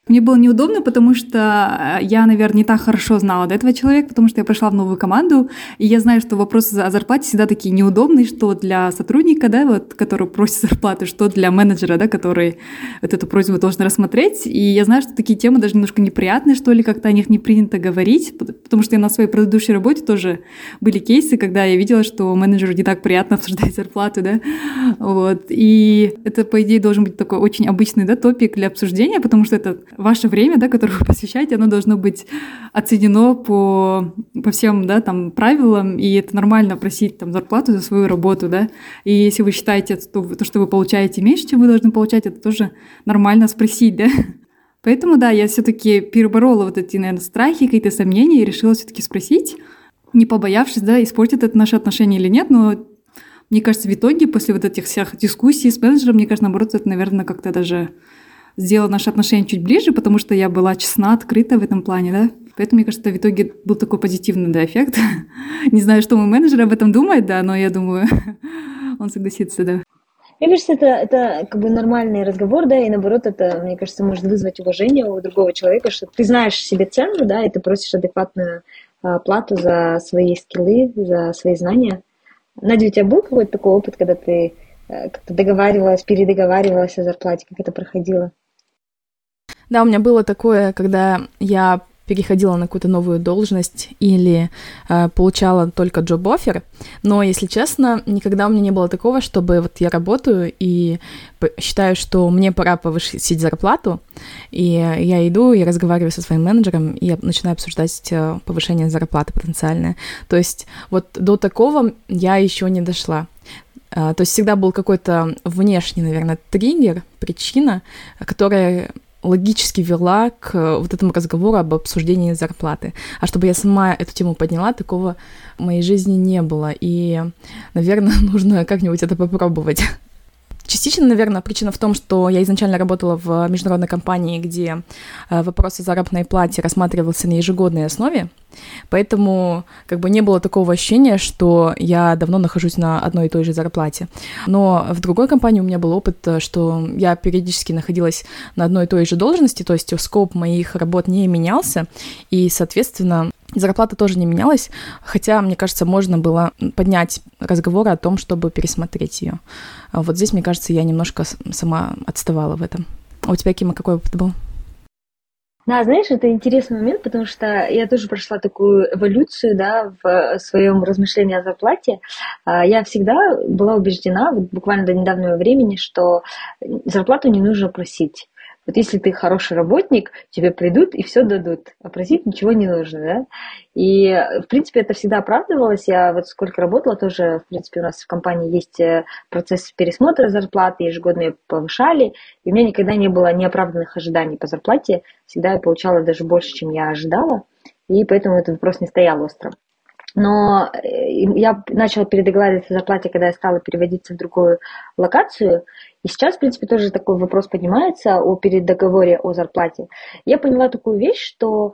Мне 0.09 0.21
было 0.21 0.35
неудобно, 0.35 0.81
потому 0.81 1.13
что 1.13 1.99
э, 2.01 2.03
я, 2.03 2.25
наверное, 2.25 2.57
не 2.57 2.63
так 2.63 2.81
хорошо 2.81 3.19
знала 3.19 3.45
до 3.45 3.53
этого 3.53 3.73
человека, 3.73 4.09
потому 4.09 4.27
что 4.27 4.41
я 4.41 4.43
пришла 4.43 4.71
в 4.71 4.73
новую 4.73 4.97
команду, 4.97 5.51
и 5.77 5.85
я 5.85 5.99
знаю, 5.99 6.19
что 6.19 6.35
вопросы 6.35 6.79
о 6.79 6.89
зарплате 6.89 7.27
всегда 7.27 7.45
такие 7.45 7.69
неудобные, 7.75 8.25
что 8.25 8.55
для 8.55 8.91
сотрудника, 8.91 9.49
да, 9.49 9.67
вот, 9.67 9.93
который 9.93 10.27
просит 10.27 10.61
зарплаты, 10.61 11.05
что 11.05 11.29
для 11.29 11.51
менеджера, 11.51 11.97
да, 11.97 12.07
который 12.07 12.57
вот 13.03 13.13
эту 13.13 13.27
просьбу 13.27 13.59
должен 13.59 13.83
рассмотреть. 13.83 14.47
И 14.47 14.59
я 14.59 14.83
знаю, 14.83 15.03
что 15.03 15.13
такие 15.13 15.37
темы 15.37 15.59
даже 15.59 15.75
немножко 15.75 16.01
неприятные, 16.01 16.55
что 16.55 16.71
ли, 16.71 16.81
как-то 16.81 17.07
о 17.07 17.11
них 17.11 17.29
не 17.29 17.37
принято 17.37 17.77
говорить, 17.77 18.35
потому 18.35 18.81
что 18.81 18.95
я 18.95 18.99
на 18.99 19.09
своей 19.09 19.29
предыдущей 19.29 19.73
работе 19.73 20.03
тоже 20.03 20.39
были 20.81 20.97
кейсы, 20.97 21.37
когда 21.37 21.65
я 21.65 21.75
видела, 21.75 22.01
что 22.03 22.35
менеджеру 22.35 22.73
не 22.73 22.83
так 22.83 23.03
приятно 23.03 23.35
обсуждать 23.35 23.75
зарплату, 23.75 24.23
да, 24.23 24.41
вот. 24.97 25.45
И 25.49 26.15
это, 26.23 26.45
по 26.45 26.59
идее, 26.63 26.79
должен 26.79 27.03
быть 27.03 27.15
такой 27.15 27.37
очень 27.37 27.67
обычный, 27.67 28.05
да, 28.05 28.15
топик 28.15 28.55
для 28.55 28.65
обсуждения, 28.65 29.19
потому 29.19 29.45
что 29.45 29.55
это 29.55 29.77
ваше 29.97 30.27
время, 30.27 30.57
да, 30.57 30.67
которое 30.67 30.93
вы 30.93 31.05
посвящаете, 31.05 31.55
оно 31.55 31.67
должно 31.67 31.97
быть 31.97 32.25
оценено 32.73 33.35
по, 33.35 34.13
по 34.43 34.51
всем 34.51 34.85
да, 34.87 35.01
там, 35.01 35.31
правилам, 35.31 35.97
и 35.97 36.11
это 36.13 36.35
нормально 36.35 36.77
просить 36.77 37.17
там, 37.17 37.31
зарплату 37.31 37.71
за 37.71 37.81
свою 37.81 38.07
работу. 38.07 38.49
Да? 38.49 38.69
И 39.03 39.13
если 39.13 39.43
вы 39.43 39.51
считаете, 39.51 39.95
то, 39.95 40.21
то, 40.23 40.45
что 40.45 40.59
вы 40.59 40.67
получаете 40.67 41.21
меньше, 41.21 41.47
чем 41.47 41.59
вы 41.61 41.67
должны 41.67 41.91
получать, 41.91 42.25
это 42.25 42.39
тоже 42.39 42.71
нормально 43.05 43.47
спросить. 43.47 43.95
Да? 43.95 44.07
Поэтому, 44.81 45.17
да, 45.17 45.29
я 45.29 45.47
все-таки 45.47 46.01
переборола 46.01 46.65
вот 46.65 46.77
эти, 46.77 46.97
наверное, 46.97 47.21
страхи, 47.21 47.65
какие-то 47.65 47.91
сомнения 47.91 48.41
и 48.41 48.45
решила 48.45 48.73
все-таки 48.73 49.01
спросить, 49.01 49.57
не 50.13 50.25
побоявшись, 50.25 50.81
да, 50.81 51.01
испортит 51.03 51.43
это 51.43 51.57
наши 51.57 51.75
отношения 51.75 52.17
или 52.17 52.29
нет, 52.29 52.49
но 52.49 52.85
мне 53.49 53.61
кажется, 53.61 53.87
в 53.87 53.93
итоге, 53.93 54.27
после 54.27 54.53
вот 54.53 54.63
этих 54.63 54.85
всех 54.85 55.17
дискуссий 55.17 55.71
с 55.71 55.81
менеджером, 55.81 56.15
мне 56.15 56.27
кажется, 56.27 56.43
наоборот, 56.43 56.75
это, 56.75 56.87
наверное, 56.87 57.25
как-то 57.25 57.51
даже 57.51 57.89
сделала 58.59 58.89
наши 58.89 59.09
отношения 59.09 59.45
чуть 59.45 59.63
ближе, 59.63 59.93
потому 59.93 60.19
что 60.19 60.35
я 60.35 60.49
была 60.49 60.75
честна, 60.75 61.13
открыта 61.13 61.57
в 61.57 61.63
этом 61.63 61.81
плане, 61.81 62.11
да. 62.11 62.29
Поэтому, 62.57 62.79
мне 62.79 62.85
кажется, 62.85 63.09
в 63.09 63.15
итоге 63.15 63.53
был 63.63 63.75
такой 63.75 63.99
позитивный 63.99 64.51
да, 64.51 64.65
эффект. 64.65 64.97
Не 65.71 65.81
знаю, 65.81 66.01
что 66.01 66.17
мой 66.17 66.27
менеджер 66.27 66.61
об 66.61 66.73
этом 66.73 66.91
думает, 66.91 67.25
да, 67.25 67.41
но 67.41 67.55
я 67.55 67.69
думаю, 67.69 68.05
он 68.99 69.09
согласится, 69.09 69.63
да. 69.63 69.83
Мне 70.39 70.49
кажется, 70.49 70.73
это, 70.73 70.85
это 70.85 71.47
как 71.49 71.61
бы 71.61 71.69
нормальный 71.69 72.23
разговор, 72.23 72.65
да, 72.65 72.77
и 72.77 72.89
наоборот, 72.89 73.25
это, 73.25 73.61
мне 73.63 73.77
кажется, 73.77 74.03
может 74.03 74.25
вызвать 74.25 74.59
уважение 74.59 75.05
у 75.05 75.19
другого 75.21 75.53
человека, 75.53 75.89
что 75.89 76.07
ты 76.07 76.23
знаешь 76.23 76.55
себе 76.55 76.85
цену, 76.85 77.25
да, 77.25 77.43
и 77.43 77.49
ты 77.49 77.59
просишь 77.59 77.93
адекватную 77.93 78.63
а, 79.01 79.19
плату 79.19 79.55
за 79.55 79.99
свои 80.01 80.35
скиллы, 80.35 80.91
за 80.95 81.33
свои 81.33 81.55
знания. 81.55 82.01
Надя, 82.61 82.87
у 82.87 82.89
тебя 82.89 83.05
был 83.05 83.21
какой-то 83.21 83.53
такой 83.53 83.71
опыт, 83.71 83.95
когда 83.97 84.15
ты 84.15 84.53
э, 84.89 85.09
как-то 85.09 85.33
договаривалась, 85.33 86.03
передоговаривалась 86.03 86.97
о 86.97 87.03
зарплате, 87.03 87.45
как 87.47 87.59
это 87.59 87.71
проходило? 87.71 88.31
Да, 89.69 89.83
у 89.83 89.85
меня 89.85 89.99
было 89.99 90.23
такое, 90.23 90.73
когда 90.73 91.21
я 91.39 91.81
переходила 92.09 92.55
на 92.55 92.65
какую-то 92.65 92.87
новую 92.87 93.19
должность 93.19 93.89
или 93.99 94.49
э, 94.89 95.09
получала 95.09 95.69
только 95.69 96.01
джоб-оффер. 96.01 96.63
Но, 97.03 97.21
если 97.21 97.45
честно, 97.45 98.01
никогда 98.07 98.47
у 98.47 98.49
меня 98.49 98.61
не 98.61 98.71
было 98.71 98.87
такого, 98.87 99.21
чтобы 99.21 99.61
вот 99.61 99.73
я 99.79 99.89
работаю 99.89 100.51
и 100.59 100.97
считаю, 101.59 101.95
что 101.95 102.27
мне 102.31 102.51
пора 102.51 102.77
повысить 102.77 103.39
зарплату, 103.39 103.99
и 104.49 104.63
я 104.71 105.27
иду 105.27 105.53
и 105.53 105.63
разговариваю 105.63 106.11
со 106.11 106.23
своим 106.23 106.45
менеджером, 106.45 106.93
и 106.93 107.05
я 107.05 107.17
начинаю 107.21 107.53
обсуждать 107.53 108.07
э, 108.11 108.39
повышение 108.43 108.89
зарплаты 108.89 109.31
потенциальное. 109.31 109.95
То 110.27 110.35
есть 110.35 110.65
вот 110.89 111.05
до 111.13 111.37
такого 111.37 111.91
я 112.07 112.37
еще 112.37 112.69
не 112.71 112.81
дошла. 112.81 113.27
Uh, 113.91 114.13
то 114.13 114.21
есть 114.21 114.33
всегда 114.33 114.55
был 114.55 114.71
какой-то 114.71 115.35
внешний, 115.43 116.03
наверное, 116.03 116.37
триггер, 116.51 117.01
причина, 117.19 117.81
которая 118.19 118.91
логически 119.23 119.81
вела 119.81 120.29
к 120.29 120.55
э, 120.55 120.77
вот 120.77 120.93
этому 120.93 121.11
разговору 121.11 121.57
об 121.57 121.73
обсуждении 121.73 122.33
зарплаты. 122.33 122.93
А 123.19 123.27
чтобы 123.27 123.47
я 123.47 123.53
сама 123.53 123.93
эту 123.93 124.13
тему 124.13 124.33
подняла, 124.33 124.73
такого 124.73 125.15
в 125.57 125.63
моей 125.63 125.81
жизни 125.81 126.13
не 126.13 126.41
было. 126.41 126.71
И, 126.71 127.21
наверное, 127.73 128.15
нужно 128.21 128.65
как-нибудь 128.65 129.03
это 129.03 129.15
попробовать. 129.15 129.83
Частично, 130.69 131.07
наверное, 131.07 131.41
причина 131.41 131.71
в 131.71 131.79
том, 131.79 131.95
что 131.95 132.29
я 132.29 132.43
изначально 132.43 132.77
работала 132.77 133.15
в 133.15 133.47
международной 133.49 133.87
компании, 133.87 134.37
где 134.37 134.83
э, 135.31 135.41
вопрос 135.41 135.79
о 135.79 135.83
заработной 135.83 136.25
плате 136.25 136.61
рассматривался 136.61 137.27
на 137.27 137.33
ежегодной 137.33 137.87
основе, 137.87 138.29
поэтому 138.91 139.63
как 139.87 139.99
бы 139.99 140.11
не 140.11 140.21
было 140.21 140.39
такого 140.39 140.73
ощущения, 140.73 141.17
что 141.17 141.73
я 141.75 142.15
давно 142.15 142.37
нахожусь 142.37 142.77
на 142.77 142.99
одной 142.99 143.25
и 143.25 143.29
той 143.29 143.43
же 143.43 143.53
зарплате. 143.53 144.09
Но 144.45 144.85
в 144.91 144.99
другой 144.99 145.27
компании 145.27 145.59
у 145.59 145.63
меня 145.63 145.79
был 145.79 145.91
опыт, 145.91 146.27
что 146.37 146.87
я 146.95 147.15
периодически 147.15 147.71
находилась 147.71 148.23
на 148.55 148.65
одной 148.65 148.83
и 148.83 148.87
той 148.87 149.07
же 149.07 149.15
должности, 149.15 149.63
то 149.63 149.73
есть 149.73 149.99
скоп 149.99 150.35
моих 150.35 150.75
работ 150.75 151.07
не 151.07 151.25
менялся, 151.25 151.87
и, 152.29 152.47
соответственно, 152.47 153.31
Зарплата 153.55 153.95
тоже 153.95 154.19
не 154.19 154.25
менялась, 154.25 154.69
хотя, 155.01 155.41
мне 155.41 155.55
кажется, 155.55 155.85
можно 155.85 156.17
было 156.17 156.51
поднять 156.75 157.21
разговор 157.39 157.87
о 157.87 157.97
том, 157.97 158.17
чтобы 158.17 158.51
пересмотреть 158.51 159.21
ее. 159.21 159.39
Вот 159.91 160.15
здесь, 160.15 160.33
мне 160.33 160.43
кажется, 160.43 160.71
я 160.71 160.83
немножко 160.83 161.23
сама 161.51 161.95
отставала 162.05 162.55
в 162.55 162.61
этом. 162.61 162.85
А 163.25 163.31
у 163.31 163.35
тебя, 163.35 163.53
Кима, 163.53 163.73
какой 163.73 163.95
опыт 163.95 164.15
был? 164.15 164.31
Да, 165.65 165.83
знаешь, 165.83 166.07
это 166.09 166.31
интересный 166.31 166.79
момент, 166.79 167.03
потому 167.03 167.25
что 167.25 167.67
я 167.67 167.85
тоже 167.85 168.07
прошла 168.07 168.39
такую 168.39 168.87
эволюцию, 168.91 169.55
да, 169.55 169.93
в 170.01 170.39
своем 170.39 170.83
размышлении 170.83 171.35
о 171.35 171.43
зарплате. 171.43 171.99
А, 172.43 172.65
я 172.65 172.83
всегда 172.83 173.37
была 173.47 173.75
убеждена, 173.75 174.31
буквально 174.31 174.87
до 174.87 174.95
недавнего 174.95 175.37
времени, 175.37 175.75
что 175.75 176.23
зарплату 176.85 177.29
не 177.29 177.39
нужно 177.39 177.69
просить. 177.69 178.28
Вот 178.69 178.77
если 178.77 178.99
ты 178.99 179.11
хороший 179.11 179.57
работник, 179.57 180.11
тебе 180.29 180.51
придут 180.51 180.93
и 180.93 181.01
все 181.01 181.23
дадут, 181.23 181.69
а 181.81 181.89
просить 181.89 182.27
ничего 182.27 182.51
не 182.51 182.67
нужно, 182.67 182.99
да. 182.99 183.25
И, 183.73 184.13
в 184.43 184.47
принципе, 184.47 184.81
это 184.81 184.93
всегда 184.93 185.17
оправдывалось. 185.17 185.87
Я 185.87 186.13
вот 186.13 186.27
сколько 186.27 186.61
работала, 186.61 186.95
тоже, 186.95 187.39
в 187.39 187.49
принципе, 187.49 187.79
у 187.79 187.83
нас 187.83 187.99
в 187.99 188.05
компании 188.05 188.53
есть 188.53 188.79
э, 188.79 189.05
процесс 189.31 189.71
пересмотра 189.71 190.29
зарплаты, 190.29 190.83
ежегодно 190.83 191.21
ее 191.21 191.35
повышали, 191.47 192.13
и 192.43 192.51
у 192.51 192.53
меня 192.53 192.67
никогда 192.67 192.93
не 192.93 193.07
было 193.07 193.33
неоправданных 193.33 193.97
ожиданий 193.97 194.37
по 194.37 194.45
зарплате. 194.45 195.01
Всегда 195.25 195.53
я 195.53 195.57
получала 195.57 196.03
даже 196.03 196.23
больше, 196.23 196.49
чем 196.49 196.69
я 196.69 196.89
ожидала, 196.89 197.45
и 197.87 198.05
поэтому 198.05 198.37
этот 198.37 198.49
вопрос 198.57 198.81
не 198.81 198.85
стоял 198.85 199.19
острым. 199.23 199.53
Но 200.15 200.69
э, 200.73 201.11
я 201.35 201.63
начала 201.69 202.05
передоговариваться 202.05 202.73
о 202.73 202.77
зарплате, 202.79 203.09
когда 203.09 203.27
я 203.27 203.33
стала 203.33 203.59
переводиться 203.59 204.13
в 204.13 204.17
другую 204.17 204.59
локацию. 204.97 205.65
И 206.03 206.07
сейчас, 206.07 206.35
в 206.35 206.39
принципе, 206.39 206.67
тоже 206.67 206.91
такой 206.91 207.17
вопрос 207.17 207.47
поднимается 207.47 208.21
о 208.21 208.35
передоговоре 208.35 209.17
о 209.17 209.33
зарплате. 209.33 209.87
Я 210.25 210.37
поняла 210.37 210.69
такую 210.69 210.97
вещь, 210.97 211.21
что 211.21 211.73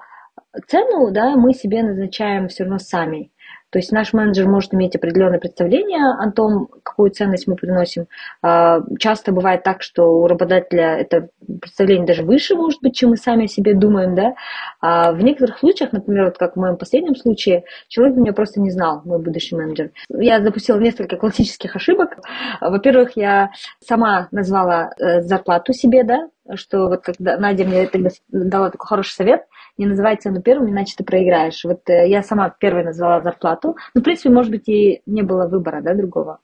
цену 0.68 1.12
да, 1.12 1.36
мы 1.36 1.54
себе 1.54 1.84
назначаем 1.84 2.48
все 2.48 2.64
равно 2.64 2.80
сами. 2.80 3.32
То 3.76 3.80
есть 3.80 3.92
наш 3.92 4.14
менеджер 4.14 4.48
может 4.48 4.74
иметь 4.74 4.96
определенное 4.96 5.38
представление 5.38 6.14
о 6.18 6.32
том, 6.32 6.70
какую 6.82 7.12
ценность 7.12 7.46
мы 7.46 7.58
приносим. 7.58 8.08
А, 8.42 8.80
часто 8.98 9.34
бывает 9.34 9.64
так, 9.64 9.82
что 9.82 10.18
у 10.18 10.28
работодателя 10.28 10.96
это 10.96 11.28
представление 11.60 12.08
даже 12.08 12.24
выше, 12.24 12.56
может 12.56 12.82
быть, 12.82 12.96
чем 12.96 13.10
мы 13.10 13.18
сами 13.18 13.44
о 13.44 13.48
себе 13.50 13.74
думаем. 13.74 14.16
Да? 14.16 14.36
А 14.80 15.12
в 15.12 15.22
некоторых 15.22 15.60
случаях, 15.60 15.92
например, 15.92 16.24
вот 16.24 16.38
как 16.38 16.56
в 16.56 16.56
моем 16.58 16.78
последнем 16.78 17.18
случае, 17.18 17.66
человек 17.90 18.16
меня 18.16 18.32
просто 18.32 18.62
не 18.62 18.72
знал, 18.72 19.02
мой 19.04 19.22
будущий 19.22 19.58
менеджер. 19.58 19.92
Я 20.08 20.42
запустила 20.42 20.80
несколько 20.80 21.18
классических 21.18 21.76
ошибок. 21.76 22.12
Во-первых, 22.62 23.18
я 23.18 23.50
сама 23.86 24.30
назвала 24.32 24.94
э, 24.98 25.20
зарплату 25.20 25.74
себе, 25.74 26.06
да, 26.06 26.30
что 26.54 26.90
вот 26.90 27.02
когда 27.04 27.38
Надя 27.38 27.66
мне 27.66 27.88
тогда 27.88 28.10
дала 28.30 28.70
такой 28.70 28.88
хороший 28.88 29.14
совет, 29.14 29.46
не 29.78 29.86
называй 29.86 30.16
цену 30.18 30.42
первым, 30.42 30.70
иначе 30.70 30.96
ты 30.98 31.04
проиграешь. 31.04 31.64
Вот 31.64 31.90
э, 31.90 32.08
я 32.08 32.22
сама 32.24 32.50
первой 32.50 32.84
назвала 32.84 33.22
зарплату. 33.22 33.76
Ну, 33.94 34.02
в 34.02 34.04
принципе, 34.04 34.30
может 34.30 34.52
быть, 34.52 34.68
и 34.70 35.02
не 35.06 35.22
было 35.22 35.48
выбора, 35.48 35.82
да, 35.82 35.94
другого. 35.94 36.40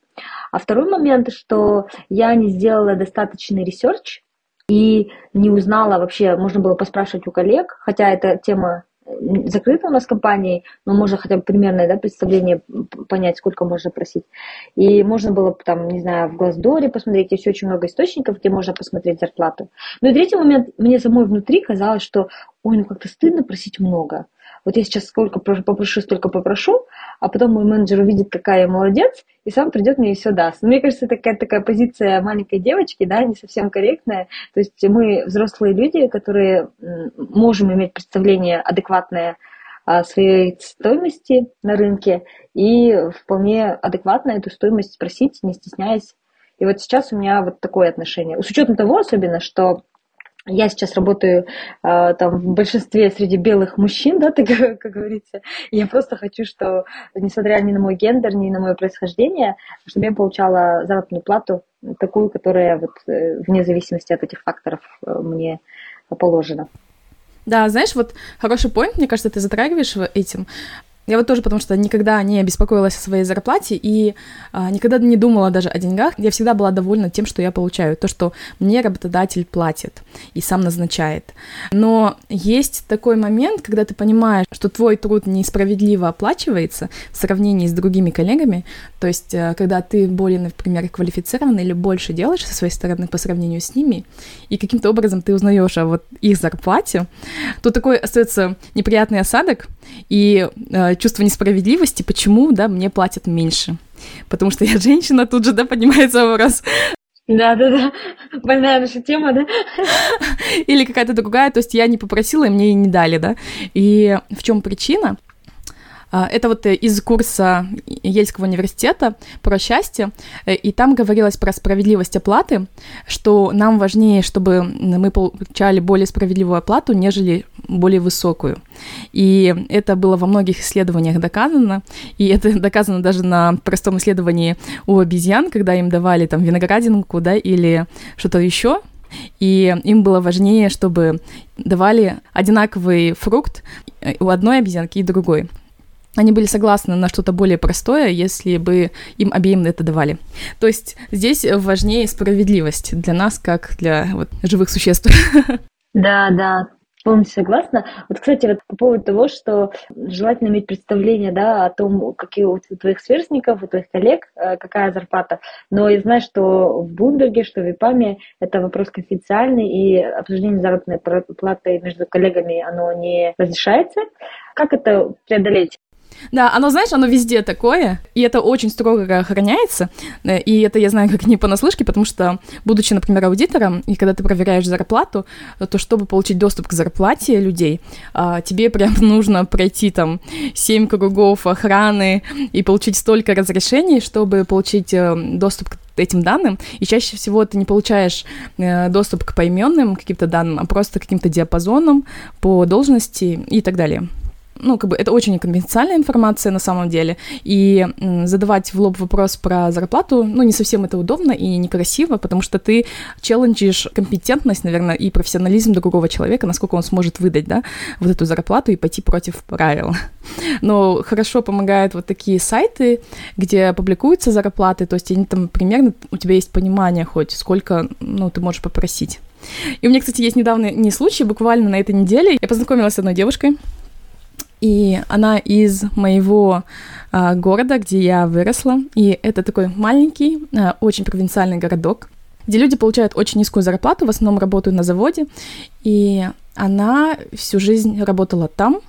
А 0.52 0.60
второй 0.60 0.90
момент, 0.90 1.32
что 1.32 1.88
я 2.10 2.36
не 2.36 2.50
сделала 2.50 2.96
достаточный 2.96 3.64
research 3.64 4.24
и 4.68 5.12
не 5.34 5.50
узнала 5.50 6.00
вообще, 6.00 6.36
можно 6.36 6.60
было 6.60 6.76
поспрашивать 6.76 7.28
у 7.28 7.32
коллег, 7.32 7.78
хотя 7.82 8.10
эта 8.10 8.38
тема 8.38 8.84
закрыта 9.46 9.88
у 9.88 9.92
нас 9.92 10.06
компанией, 10.06 10.64
но 10.86 10.94
можно 10.94 11.18
хотя 11.18 11.38
бы 11.38 11.44
примерное 11.44 11.88
да, 11.88 11.98
представление 11.98 12.62
понять, 13.08 13.38
сколько 13.38 13.66
можно 13.66 13.92
просить. 13.92 14.24
И 14.76 15.04
можно 15.04 15.32
было 15.32 15.56
там, 15.66 15.88
не 15.88 16.02
знаю, 16.02 16.30
в 16.30 16.38
Glassdoor 16.38 16.85
е 16.85 16.90
посмотреть, 16.90 17.32
есть 17.32 17.48
очень 17.48 17.68
много 17.68 17.88
источников, 17.88 18.40
где 18.40 18.50
можно 18.50 18.74
посмотреть 18.74 19.20
зарплату. 19.20 19.70
Ну 20.02 20.10
и 20.10 20.14
третий 20.14 20.36
момент, 20.36 20.70
мне 20.78 21.00
самой 21.00 21.26
внутри 21.26 21.62
казалось, 21.62 22.02
что 22.02 22.28
ой, 22.64 22.78
ну 22.78 22.86
как-то 22.86 23.08
стыдно 23.08 23.44
просить 23.44 23.80
много. 23.80 24.28
Вот 24.64 24.78
я 24.78 24.84
сейчас 24.84 25.06
сколько 25.06 25.40
попрошу, 25.40 26.02
столько 26.02 26.30
попрошу, 26.30 26.86
а 27.20 27.30
потом 27.30 27.54
мой 27.54 27.66
менеджер 27.66 28.00
увидит, 28.02 28.30
какая 28.30 28.62
я 28.62 28.68
молодец, 28.68 29.26
и 29.44 29.50
сам 29.50 29.72
придет 29.72 29.98
мне 29.98 30.12
и 30.12 30.16
все 30.16 30.32
даст. 30.32 30.62
Но 30.62 30.68
мне 30.68 30.82
кажется, 30.82 31.08
такая, 31.08 31.36
такая 31.36 31.62
позиция 31.62 32.22
маленькой 32.22 32.60
девочки, 32.60 33.06
да, 33.06 33.24
не 33.24 33.36
совсем 33.36 33.70
корректная. 33.70 34.28
То 34.54 34.60
есть 34.60 34.84
мы 34.88 35.26
взрослые 35.26 35.74
люди, 35.74 36.08
которые 36.08 36.70
можем 37.18 37.74
иметь 37.74 37.94
представление 37.94 38.62
адекватное 38.62 39.38
своей 40.04 40.58
стоимости 40.60 41.48
на 41.64 41.76
рынке 41.76 42.24
и 42.54 42.96
вполне 43.10 43.72
адекватно 43.72 44.32
эту 44.32 44.52
стоимость 44.52 44.94
спросить, 44.94 45.40
не 45.42 45.54
стесняясь. 45.54 46.14
И 46.60 46.66
вот 46.66 46.80
сейчас 46.80 47.12
у 47.12 47.18
меня 47.18 47.42
вот 47.42 47.60
такое 47.60 47.90
отношение. 47.90 48.40
С 48.42 48.50
учетом 48.52 48.76
того 48.76 49.00
особенно, 49.00 49.40
что 49.40 49.82
я 50.46 50.70
сейчас 50.70 50.96
работаю 50.96 51.46
э, 51.84 52.14
там 52.16 52.40
в 52.40 52.54
большинстве 52.54 53.10
среди 53.12 53.38
белых 53.38 53.78
мужчин, 53.78 54.20
да, 54.20 54.32
так, 54.36 54.48
как 54.80 54.92
говорится. 54.92 55.42
Я 55.72 55.88
просто 55.88 56.16
хочу, 56.16 56.46
что, 56.46 56.86
несмотря 57.16 57.62
ни 57.62 57.72
на 57.72 57.80
мой 57.80 57.96
гендер, 57.96 58.36
ни 58.36 58.50
на 58.50 58.60
мое 58.60 58.74
происхождение, 58.74 59.56
чтобы 59.86 60.06
я 60.06 60.14
получала 60.14 60.86
заработную 60.86 61.22
плату 61.22 61.64
такую, 62.00 62.30
которая 62.30 62.78
вот 62.78 62.92
э, 63.08 63.40
вне 63.48 63.64
зависимости 63.64 64.14
от 64.14 64.24
этих 64.24 64.42
факторов 64.44 64.80
э, 65.06 65.14
мне 65.20 65.60
положена. 66.08 66.68
Да, 67.46 67.68
знаешь, 67.70 67.96
вот 67.96 68.14
хороший 68.40 68.70
point, 68.70 68.94
мне 68.98 69.08
кажется, 69.08 69.30
ты 69.30 69.40
затрагиваешь 69.40 69.96
этим. 70.14 70.46
Я 71.08 71.18
вот 71.18 71.28
тоже, 71.28 71.42
потому 71.42 71.60
что 71.60 71.76
никогда 71.76 72.22
не 72.22 72.44
беспокоилась 72.44 72.96
о 72.96 73.00
своей 73.00 73.24
зарплате 73.24 73.76
и 73.76 74.14
а, 74.52 74.70
никогда 74.70 75.00
не 75.00 75.18
думала 75.18 75.50
даже 75.50 75.68
о 75.68 75.80
деньгах. 75.80 76.14
Я 76.18 76.30
всегда 76.30 76.54
была 76.54 76.72
довольна 76.72 77.10
тем, 77.10 77.26
что 77.26 77.42
я 77.42 77.52
получаю, 77.52 77.98
то, 77.98 78.08
что 78.08 78.34
мне 78.60 78.82
работодатель 78.82 79.44
платит 79.46 80.04
и 80.36 80.42
сам 80.42 80.62
назначает. 80.62 81.34
Но 81.72 82.18
есть 82.30 82.86
такой 82.88 83.16
момент, 83.16 83.62
когда 83.62 83.84
ты 83.84 83.96
понимаешь, 83.96 84.46
что 84.52 84.70
твой 84.70 84.96
труд 84.96 85.26
несправедливо 85.26 86.08
оплачивается 86.08 86.90
в 87.12 87.18
сравнении 87.18 87.68
с 87.68 87.74
другими 87.74 88.12
коллегами, 88.12 88.64
то 89.00 89.08
есть 89.08 89.34
э, 89.34 89.56
когда 89.58 89.82
ты 89.82 90.08
более, 90.08 90.40
например, 90.40 90.88
квалифицирован 90.88 91.58
или 91.58 91.74
больше 91.74 92.14
делаешь 92.14 92.46
со 92.46 92.54
своей 92.54 92.72
стороны 92.72 93.08
по 93.08 93.18
сравнению 93.18 93.60
с 93.60 93.76
ними, 93.76 94.06
и 94.50 94.58
каким-то 94.58 94.92
образом 94.92 95.24
ты 95.24 95.34
узнаешь 95.34 95.78
о 95.80 95.86
вот 95.86 96.04
их 96.22 96.38
зарплате, 96.38 97.08
то 97.64 97.72
такой 97.72 97.98
остается 97.98 98.56
неприятный 98.76 99.20
осадок, 99.20 99.68
и 100.10 100.48
э, 100.72 100.96
чувство 100.96 101.24
несправедливости, 101.24 102.04
почему, 102.04 102.52
да, 102.52 102.68
мне 102.68 102.90
платят 102.90 103.28
меньше. 103.28 103.78
Потому 104.30 104.52
что 104.52 104.66
я 104.66 104.78
женщина, 104.80 105.26
тут 105.26 105.46
же, 105.46 105.54
да, 105.54 105.66
поднимается 105.66 106.26
вопрос. 106.26 106.64
Да, 107.28 107.56
да, 107.56 107.70
да. 107.70 107.92
Больная 108.44 108.80
наша 108.80 109.02
тема, 109.02 109.34
да? 109.34 109.46
Или 110.68 110.86
какая-то 110.86 111.14
другая, 111.14 111.52
то 111.52 111.60
есть 111.60 111.74
я 111.74 111.88
не 111.88 111.98
попросила, 111.98 112.46
и 112.46 112.50
мне 112.50 112.72
и 112.72 112.74
не 112.74 112.88
дали, 112.88 113.18
да. 113.18 113.36
И 113.74 114.18
в 114.30 114.44
чем 114.44 114.62
причина? 114.62 115.18
А, 116.12 116.28
это 116.28 116.50
вот 116.50 116.66
э, 116.66 116.76
из 116.76 117.02
курса 117.02 117.68
Ельского 118.04 118.46
университета 118.46 119.16
про 119.42 119.58
счастье, 119.58 120.12
э, 120.46 120.56
и 120.56 120.72
там 120.72 120.94
говорилось 120.94 121.38
про 121.38 121.54
справедливость 121.54 122.18
оплаты, 122.18 122.68
что 123.08 123.52
нам 123.54 123.80
важнее, 123.80 124.22
чтобы 124.22 124.64
мы 124.64 125.10
получали 125.10 125.80
более 125.80 126.06
справедливую 126.06 126.58
оплату, 126.58 126.94
нежели 126.94 127.46
более 127.68 128.02
высокую. 128.02 128.58
И 129.14 129.56
это 129.70 129.96
было 129.96 130.18
во 130.18 130.28
многих 130.28 130.60
исследованиях 130.60 131.20
доказано, 131.20 131.82
и 132.18 132.28
это 132.28 132.60
доказано 132.60 133.02
даже 133.02 133.24
на 133.24 133.56
простом 133.64 133.98
исследовании 133.98 134.58
у 134.86 135.00
обезьян, 135.00 135.50
когда 135.50 135.76
им 135.76 135.90
давали 135.90 136.26
там 136.26 136.44
виноградинку, 136.44 137.22
да, 137.22 137.36
или 137.36 137.86
что-то 138.18 138.40
еще, 138.40 138.82
и 139.40 139.76
им 139.84 140.04
было 140.04 140.20
важнее, 140.20 140.70
чтобы 140.70 141.22
давали 141.58 142.18
одинаковый 142.34 143.14
фрукт 143.14 143.64
э, 144.02 144.16
у 144.20 144.30
одной 144.30 144.60
обезьянки 144.60 145.00
и 145.00 145.04
другой 145.04 145.50
они 146.16 146.32
были 146.32 146.46
согласны 146.46 146.96
на 146.96 147.08
что-то 147.08 147.32
более 147.32 147.58
простое, 147.58 148.08
если 148.08 148.58
бы 148.58 148.92
им 149.18 149.32
обеим 149.34 149.64
это 149.64 149.84
давали. 149.84 150.18
То 150.60 150.68
есть 150.68 150.98
здесь 151.12 151.46
важнее 151.46 152.08
справедливость 152.08 153.00
для 153.00 153.14
нас, 153.14 153.40
как 153.40 153.76
для 153.78 154.08
вот, 154.14 154.30
живых 154.44 154.70
существ. 154.70 155.10
Да, 155.94 156.30
да, 156.32 156.70
Полностью 157.04 157.44
согласна. 157.44 157.86
Вот, 158.10 158.20
кстати, 158.20 158.46
вот 158.46 158.60
по 158.68 158.76
поводу 158.76 159.04
того, 159.04 159.28
что 159.28 159.72
желательно 159.96 160.50
иметь 160.50 160.68
представление 160.68 161.32
да, 161.32 161.66
о 161.66 161.70
том, 161.72 162.14
какие 162.14 162.46
у 162.46 162.60
твоих 162.60 163.00
сверстников, 163.00 163.64
у 163.64 163.68
твоих 163.68 163.90
коллег, 163.90 164.28
э, 164.36 164.58
какая 164.58 164.92
зарплата. 164.92 165.40
Но 165.72 165.90
я 165.90 166.00
знаю, 166.02 166.22
что 166.22 166.82
в 166.84 166.94
Бумберге, 166.94 167.44
что 167.44 167.62
в 167.62 167.72
ИПАМе 167.72 168.20
это 168.40 168.62
вопрос 168.62 168.92
конфиденциальный, 168.92 169.68
и 169.68 169.98
обсуждение 169.98 170.60
заработной 170.60 171.00
платы 171.00 171.80
между 171.80 172.06
коллегами, 172.06 172.62
оно 172.62 172.94
не 172.94 173.34
разрешается. 173.38 174.02
Как 174.54 174.72
это 174.74 175.14
преодолеть? 175.28 175.80
Да, 176.32 176.52
оно, 176.54 176.70
знаешь, 176.70 176.94
оно 176.94 177.08
везде 177.08 177.42
такое, 177.42 178.02
и 178.16 178.22
это 178.22 178.42
очень 178.42 178.70
строго 178.70 179.20
охраняется, 179.20 179.90
э, 180.24 180.40
и 180.40 180.62
это 180.62 180.80
я 180.80 180.90
знаю 180.90 181.10
как 181.10 181.28
не 181.28 181.38
понаслышке, 181.38 181.84
потому 181.84 182.06
что, 182.06 182.40
будучи, 182.66 182.94
например, 182.94 183.26
аудитором, 183.26 183.82
и 183.88 183.96
когда 183.96 184.14
ты 184.14 184.24
проверяешь 184.24 184.66
зарплату, 184.66 185.26
то 185.60 185.78
чтобы 185.78 186.06
получить 186.06 186.38
доступ 186.38 186.68
к 186.68 186.74
зарплате 186.74 187.40
людей, 187.40 187.82
а, 188.14 188.42
тебе 188.42 188.70
прям 188.70 188.94
нужно 189.02 189.46
пройти 189.46 189.92
там 189.92 190.20
7 190.54 190.88
кругов 190.88 191.48
охраны 191.48 192.24
и 192.52 192.64
получить 192.64 192.98
столько 192.98 193.34
разрешений, 193.34 194.00
чтобы 194.02 194.46
получить 194.46 194.94
э, 194.94 195.16
доступ 195.16 195.70
к 195.70 195.78
этим 195.98 196.22
данным, 196.22 196.58
и 196.80 196.86
чаще 196.86 197.18
всего 197.18 197.46
ты 197.46 197.58
не 197.58 197.66
получаешь 197.66 198.26
э, 198.58 198.90
доступ 198.90 199.24
к 199.24 199.36
поименным 199.36 199.96
каким-то 199.96 200.28
данным, 200.28 200.60
а 200.60 200.66
просто 200.66 201.00
каким-то 201.00 201.30
диапазоном 201.30 202.06
по 202.40 202.66
должности 202.66 203.40
и 203.48 203.62
так 203.62 203.76
далее 203.76 204.08
ну, 204.56 204.78
как 204.78 204.90
бы 204.90 204.96
это 204.96 205.12
очень 205.12 205.38
конфиденциальная 205.40 205.98
информация 205.98 206.52
на 206.52 206.60
самом 206.60 206.90
деле, 206.90 207.18
и 207.44 207.88
задавать 208.26 208.74
в 208.74 208.82
лоб 208.82 209.00
вопрос 209.00 209.38
про 209.38 209.72
зарплату, 209.72 210.24
ну, 210.24 210.44
не 210.44 210.52
совсем 210.52 210.84
это 210.84 210.98
удобно 210.98 211.32
и 211.32 211.58
некрасиво, 211.58 212.18
потому 212.18 212.42
что 212.42 212.60
ты 212.60 212.86
челленджишь 213.22 213.88
компетентность, 213.94 214.64
наверное, 214.64 214.96
и 214.96 215.10
профессионализм 215.10 215.74
другого 215.74 216.08
человека, 216.10 216.48
насколько 216.48 216.76
он 216.76 216.84
сможет 216.84 217.20
выдать, 217.20 217.46
да, 217.46 217.64
вот 218.00 218.10
эту 218.10 218.26
зарплату 218.26 218.72
и 218.72 218.76
пойти 218.76 219.02
против 219.02 219.44
правил. 219.44 219.96
Но 220.62 221.02
хорошо 221.04 221.42
помогают 221.42 221.94
вот 221.94 222.06
такие 222.06 222.40
сайты, 222.40 223.02
где 223.38 223.74
публикуются 223.74 224.32
зарплаты, 224.32 224.86
то 224.86 224.96
есть 224.96 225.12
они 225.12 225.26
там 225.26 225.48
примерно, 225.48 225.94
у 226.12 226.18
тебя 226.18 226.36
есть 226.36 226.52
понимание 226.52 227.06
хоть, 227.06 227.32
сколько, 227.32 227.88
ну, 228.00 228.30
ты 228.30 228.42
можешь 228.42 228.62
попросить. 228.62 229.20
И 229.82 229.88
у 229.88 229.90
меня, 229.90 230.00
кстати, 230.00 230.22
есть 230.22 230.36
недавно 230.36 230.72
не 230.72 230.92
случай, 230.92 231.24
буквально 231.24 231.70
на 231.70 231.80
этой 231.80 231.96
неделе 231.96 232.38
я 232.40 232.48
познакомилась 232.48 232.94
с 232.94 233.00
одной 233.00 233.16
девушкой, 233.16 233.58
и 234.62 235.02
она 235.08 235.40
из 235.40 235.84
моего 235.96 236.64
а, 237.12 237.34
города, 237.34 237.80
где 237.80 238.00
я 238.00 238.28
выросла. 238.28 238.78
И 238.94 239.20
это 239.24 239.42
такой 239.42 239.68
маленький, 239.68 240.48
а, 240.56 240.78
очень 240.80 241.04
провинциальный 241.04 241.58
городок, 241.58 242.10
где 242.46 242.60
люди 242.60 242.78
получают 242.78 243.14
очень 243.16 243.40
низкую 243.40 243.64
зарплату, 243.64 244.06
в 244.06 244.10
основном 244.10 244.40
работают 244.40 244.78
на 244.78 244.84
заводе. 244.84 245.26
И 245.84 246.24
она 246.56 247.18
всю 247.34 247.60
жизнь 247.60 248.02
работала 248.04 248.48
там. 248.48 248.82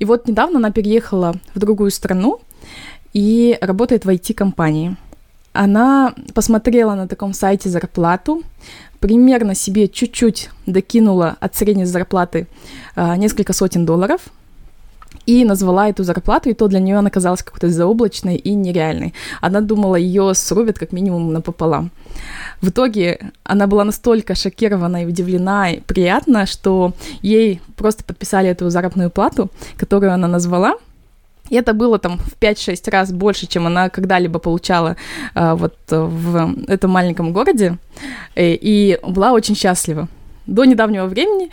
И 0.00 0.04
вот 0.04 0.26
недавно 0.26 0.58
она 0.58 0.72
переехала 0.72 1.36
в 1.54 1.60
другую 1.60 1.92
страну 1.92 2.40
и 3.12 3.56
работает 3.60 4.04
в 4.04 4.08
IT-компании. 4.08 4.96
Она 5.52 6.12
посмотрела 6.34 6.94
на 6.94 7.06
таком 7.06 7.32
сайте 7.34 7.68
зарплату, 7.68 8.42
примерно 9.00 9.54
себе 9.54 9.88
чуть-чуть 9.88 10.50
докинула 10.66 11.36
от 11.40 11.54
средней 11.54 11.84
зарплаты 11.84 12.48
а, 12.96 13.16
несколько 13.16 13.52
сотен 13.52 13.86
долларов– 13.86 14.22
и 15.28 15.44
назвала 15.44 15.90
эту 15.90 16.04
зарплату, 16.04 16.48
и 16.48 16.54
то 16.54 16.68
для 16.68 16.80
нее 16.80 16.96
она 16.96 17.10
казалась 17.10 17.42
какой-то 17.42 17.68
заоблачной 17.68 18.36
и 18.36 18.54
нереальной. 18.54 19.12
Она 19.42 19.60
думала, 19.60 19.96
ее 19.96 20.32
срубят 20.34 20.78
как 20.78 20.92
минимум 20.92 21.34
напополам. 21.34 21.90
В 22.62 22.70
итоге 22.70 23.18
она 23.44 23.66
была 23.66 23.84
настолько 23.84 24.34
шокирована 24.34 25.02
и 25.02 25.06
удивлена 25.06 25.72
и 25.72 25.80
приятна, 25.80 26.46
что 26.46 26.94
ей 27.20 27.60
просто 27.76 28.04
подписали 28.04 28.48
эту 28.48 28.70
заработную 28.70 29.10
плату, 29.10 29.50
которую 29.76 30.14
она 30.14 30.28
назвала, 30.28 30.76
и 31.50 31.56
это 31.56 31.74
было 31.74 31.98
там 31.98 32.18
в 32.18 32.38
5-6 32.40 32.90
раз 32.90 33.12
больше, 33.12 33.46
чем 33.46 33.66
она 33.66 33.90
когда-либо 33.90 34.38
получала 34.38 34.96
а, 35.34 35.54
вот 35.54 35.74
в 35.88 36.54
этом 36.68 36.90
маленьком 36.90 37.32
городе, 37.32 37.76
и, 38.34 38.40
э, 38.40 38.54
и 38.54 38.98
была 39.02 39.32
очень 39.32 39.56
счастлива. 39.56 40.08
До 40.46 40.64
недавнего 40.64 41.06
времени 41.06 41.50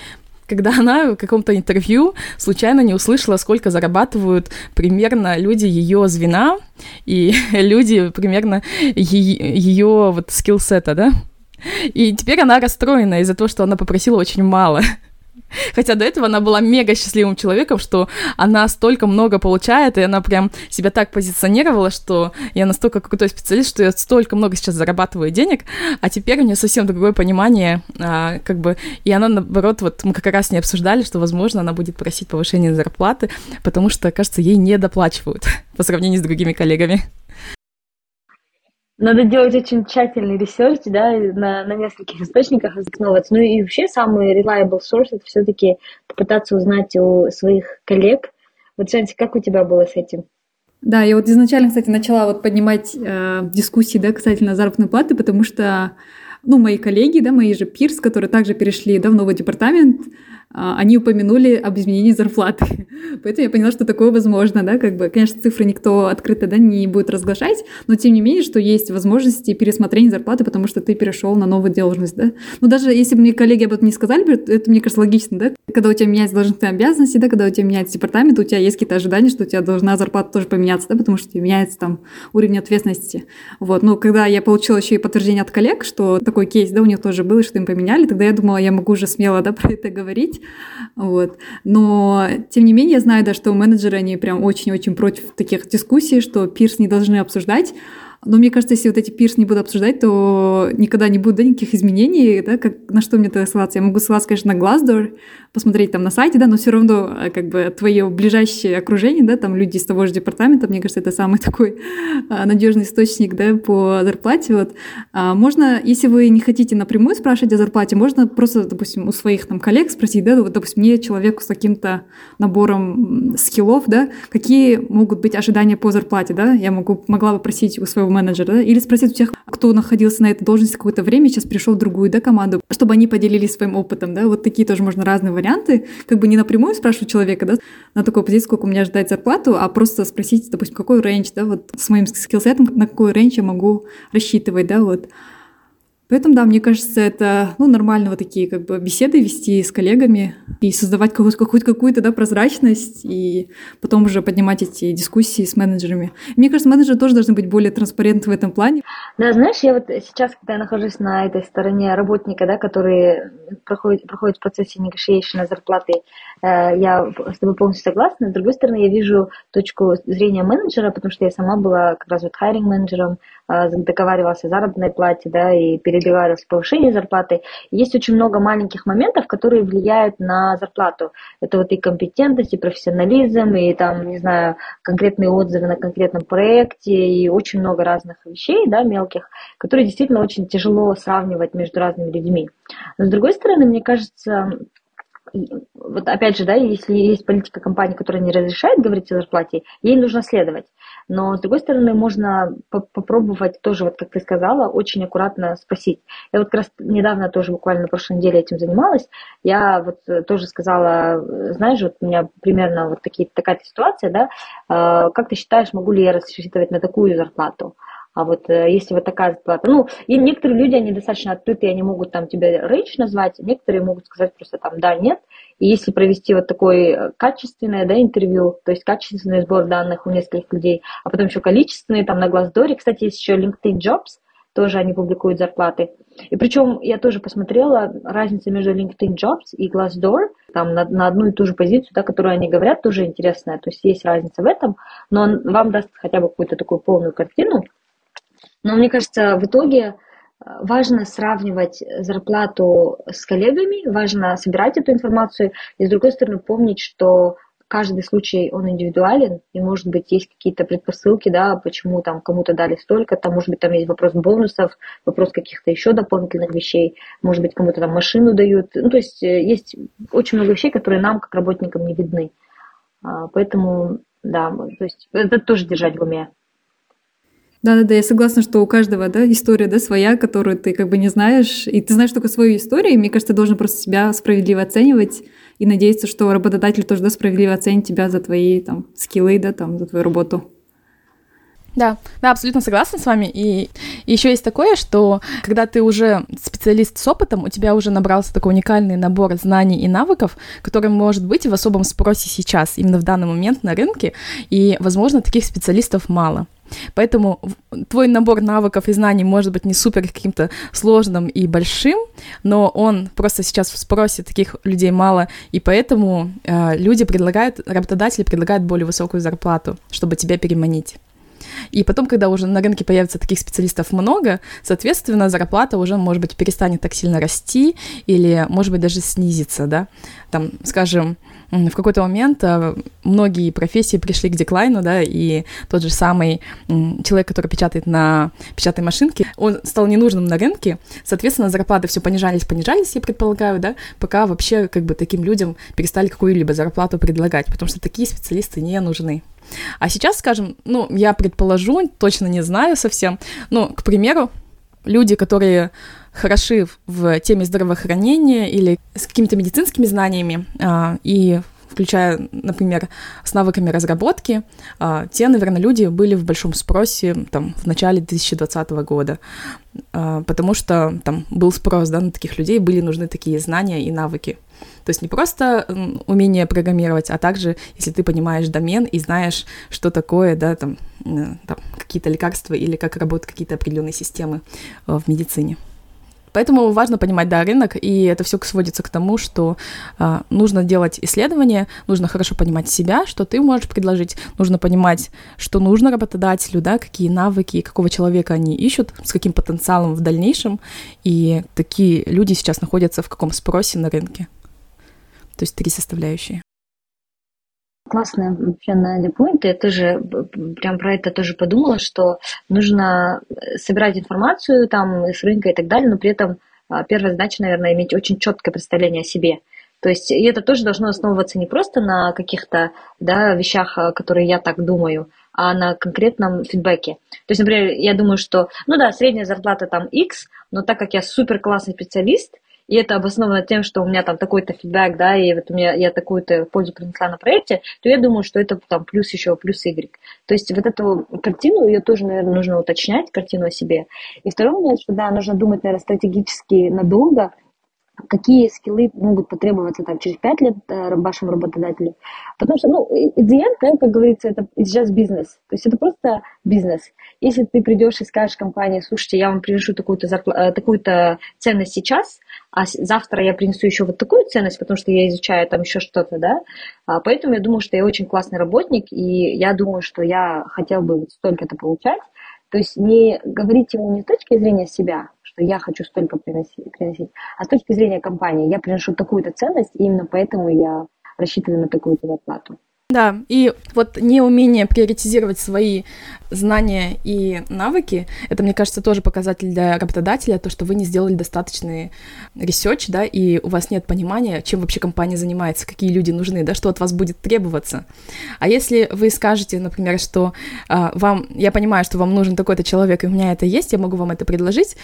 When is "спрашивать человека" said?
136.75-137.45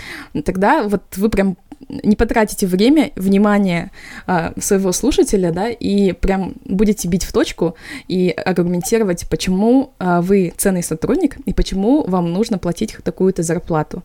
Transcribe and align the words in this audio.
тогда 0.43 0.87
вот 0.87 1.03
вы 1.17 1.29
прям 1.29 1.55
не 1.89 2.15
потратите 2.15 2.67
время, 2.67 3.11
внимание 3.15 3.91
а, 4.27 4.53
своего 4.59 4.91
слушателя, 4.91 5.51
да, 5.51 5.69
и 5.69 6.13
прям 6.13 6.53
будете 6.65 7.07
бить 7.07 7.23
в 7.23 7.31
точку 7.31 7.75
и 8.08 8.30
аргументировать, 8.30 9.27
почему 9.30 9.93
а, 9.99 10.21
вы 10.21 10.54
ценный 10.58 10.84
сотрудник 10.84 11.38
и 11.45 11.54
почему 11.54 12.04
вам 12.08 12.32
нужно 12.32 12.58
платить 12.58 12.95
такую-то 13.04 13.43
зарплату. 13.43 14.04